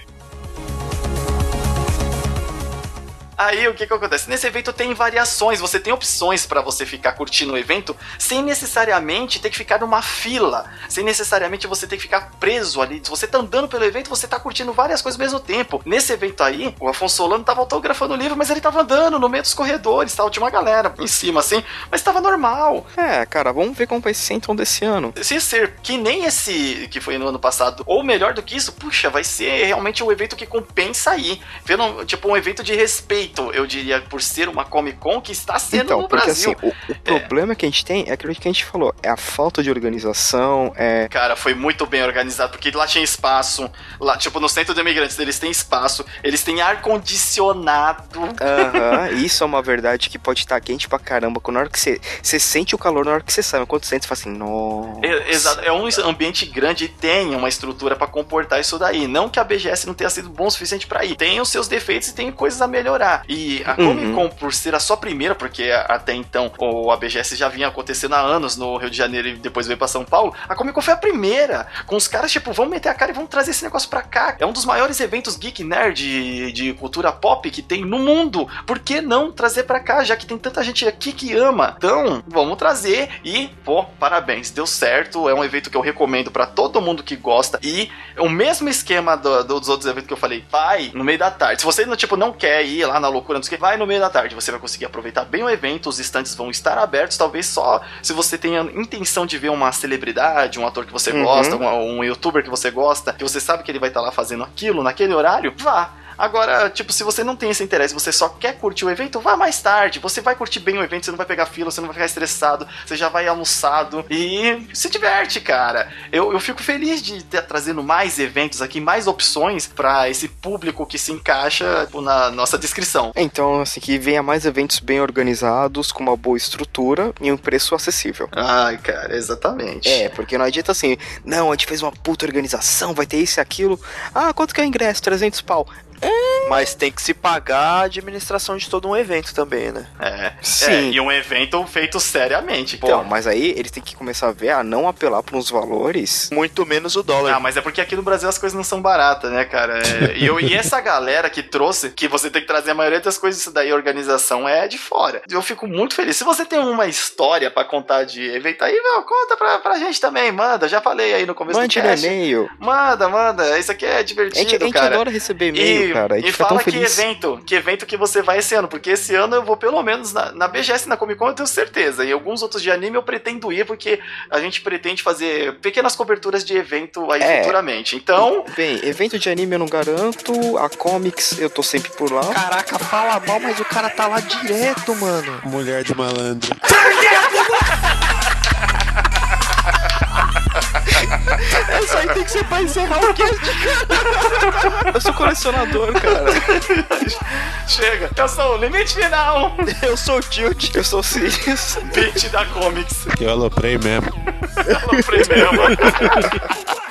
[3.37, 4.29] Aí o que que acontece?
[4.29, 9.39] Nesse evento tem variações, você tem opções para você ficar curtindo o evento sem necessariamente
[9.39, 13.01] ter que ficar numa fila, sem necessariamente você ter que ficar preso ali.
[13.03, 15.81] Se você tá andando pelo evento, você tá curtindo várias coisas ao mesmo tempo.
[15.85, 19.27] Nesse evento aí, o Afonso Solano tava autografando o livro, mas ele tava andando no
[19.27, 22.85] meio dos corredores, tal, tinha uma galera em cima assim, mas tava normal.
[22.95, 25.13] É, cara, vamos ver como vai ser então desse ano.
[25.21, 28.71] Se ser que nem esse que foi no ano passado, ou melhor do que isso,
[28.71, 31.41] puxa, vai ser realmente um evento que compensa aí.
[31.65, 35.57] Vendo, tipo, um evento de respeito eu diria, por ser uma Comic Con que está
[35.59, 36.55] sendo então, no porque Brasil.
[36.57, 36.73] assim,
[37.11, 39.17] o, o problema que a gente tem é aquilo que a gente falou, é a
[39.17, 41.07] falta de organização, é...
[41.09, 43.69] Cara, foi muito bem organizado, porque lá tinha espaço,
[43.99, 48.21] lá, tipo, no centro de imigrantes eles têm espaço, eles têm ar-condicionado.
[48.41, 51.79] Aham, isso é uma verdade que pode estar quente pra caramba, quando na hora que
[51.79, 54.19] você, você sente o calor, na hora que você sai, quando você sente, você fala
[54.19, 54.99] assim, nossa...
[55.05, 59.07] É, exato, é um ambiente grande e tem uma estrutura pra comportar isso daí.
[59.07, 61.15] Não que a BGS não tenha sido bom o suficiente pra ir.
[61.15, 63.14] Tem os seus defeitos e tem coisas a melhorar.
[63.27, 67.35] E a Comic Con, por ser a sua primeira, porque até então o a BGS
[67.35, 70.33] já vinha acontecendo há anos no Rio de Janeiro e depois veio pra São Paulo,
[70.47, 71.67] a Comic Con foi a primeira.
[71.85, 74.35] Com os caras, tipo, vamos meter a cara e vamos trazer esse negócio pra cá.
[74.39, 78.47] É um dos maiores eventos geek nerd de, de cultura pop que tem no mundo.
[78.65, 81.75] Por que não trazer pra cá, já que tem tanta gente aqui que ama?
[81.77, 85.27] Então, vamos trazer e, pô, parabéns, deu certo.
[85.29, 87.59] É um evento que eu recomendo pra todo mundo que gosta.
[87.63, 91.17] E o mesmo esquema do- do- dos outros eventos que eu falei, vai no meio
[91.17, 91.61] da tarde.
[91.61, 93.85] Se você, tipo, não quer ir lá na loucura, não sei o que, vai no
[93.87, 94.35] meio da tarde.
[94.35, 98.13] Você vai conseguir aproveitar bem o evento, os estantes vão estar abertos, talvez só se
[98.13, 101.23] você tenha intenção de ver uma celebridade, um ator que você Uhum.
[101.23, 104.11] gosta, um, um youtuber que você gosta, que você sabe que ele vai estar lá
[104.11, 105.91] fazendo aquilo naquele horário, vá.
[106.17, 109.35] Agora, tipo, se você não tem esse interesse, você só quer curtir o evento, vá
[109.35, 109.99] mais tarde.
[109.99, 112.05] Você vai curtir bem o evento, você não vai pegar fila, você não vai ficar
[112.05, 115.91] estressado, você já vai almoçado e se diverte, cara.
[116.11, 120.85] Eu, eu fico feliz de estar trazendo mais eventos aqui, mais opções pra esse público
[120.85, 123.11] que se encaixa tipo, na nossa descrição.
[123.15, 127.75] Então, assim, que venha mais eventos bem organizados, com uma boa estrutura e um preço
[127.75, 128.29] acessível.
[128.31, 129.89] Ai, cara, exatamente.
[129.89, 133.39] É, porque não adianta assim, não, a gente fez uma puta organização, vai ter isso
[133.39, 133.79] e aquilo.
[134.13, 135.01] Ah, quanto que é o ingresso?
[135.01, 135.67] 300 pau.
[136.01, 136.34] Mm.
[136.49, 139.87] Mas tem que se pagar a administração de todo um evento também, né?
[139.99, 140.33] É.
[140.41, 140.71] Sim.
[140.71, 142.77] É, e um evento feito seriamente.
[142.77, 145.49] Pô, Então, mas aí eles têm que começar a ver a não apelar para uns
[145.49, 146.29] valores.
[146.31, 147.33] Muito menos o dólar.
[147.35, 149.79] Ah, mas é porque aqui no Brasil as coisas não são baratas, né, cara?
[149.79, 152.99] É, e, eu- e essa galera que trouxe, que você tem que trazer a maioria
[152.99, 155.21] das coisas disso daí, a organização é de fora.
[155.29, 156.15] Eu fico muito feliz.
[156.17, 159.99] Se você tem uma história pra contar de evento aí, meu, conta pra, pra gente
[159.99, 160.67] também, manda.
[160.67, 162.05] Já falei aí no começo Mande do no cast.
[162.05, 162.49] e-mail.
[162.59, 163.57] Manda, manda.
[163.59, 164.95] Isso aqui é A divertido, gente, a gente cara.
[164.95, 166.15] adora receber e-mail, E, cara.
[166.15, 169.35] A e fala que evento, que evento que você vai esse ano, porque esse ano
[169.35, 172.03] eu vou pelo menos na, na BGS e na Comic Con, eu tenho certeza.
[172.05, 176.43] E alguns outros de anime eu pretendo ir, porque a gente pretende fazer pequenas coberturas
[176.43, 177.41] de evento aí É.
[177.41, 177.95] futuramente.
[177.95, 182.25] Então, Bem, evento de anime eu não garanto, a comics eu tô sempre por lá.
[182.33, 185.41] Caraca, fala mal, mas o cara tá lá direto, mano.
[185.43, 186.55] Mulher de malandro.
[191.77, 194.91] Essa aí tem que ser pra encerrar o cast, cara.
[194.93, 196.25] Eu sou colecionador, cara.
[197.67, 198.09] chega.
[198.15, 199.55] Eu sou o limite final.
[199.81, 201.77] Eu sou o Tilt, eu sou o Sirius.
[201.93, 203.05] Beat da Comics.
[203.19, 204.11] Eu aloprei mesmo.
[204.57, 206.81] Ela foi mesmo.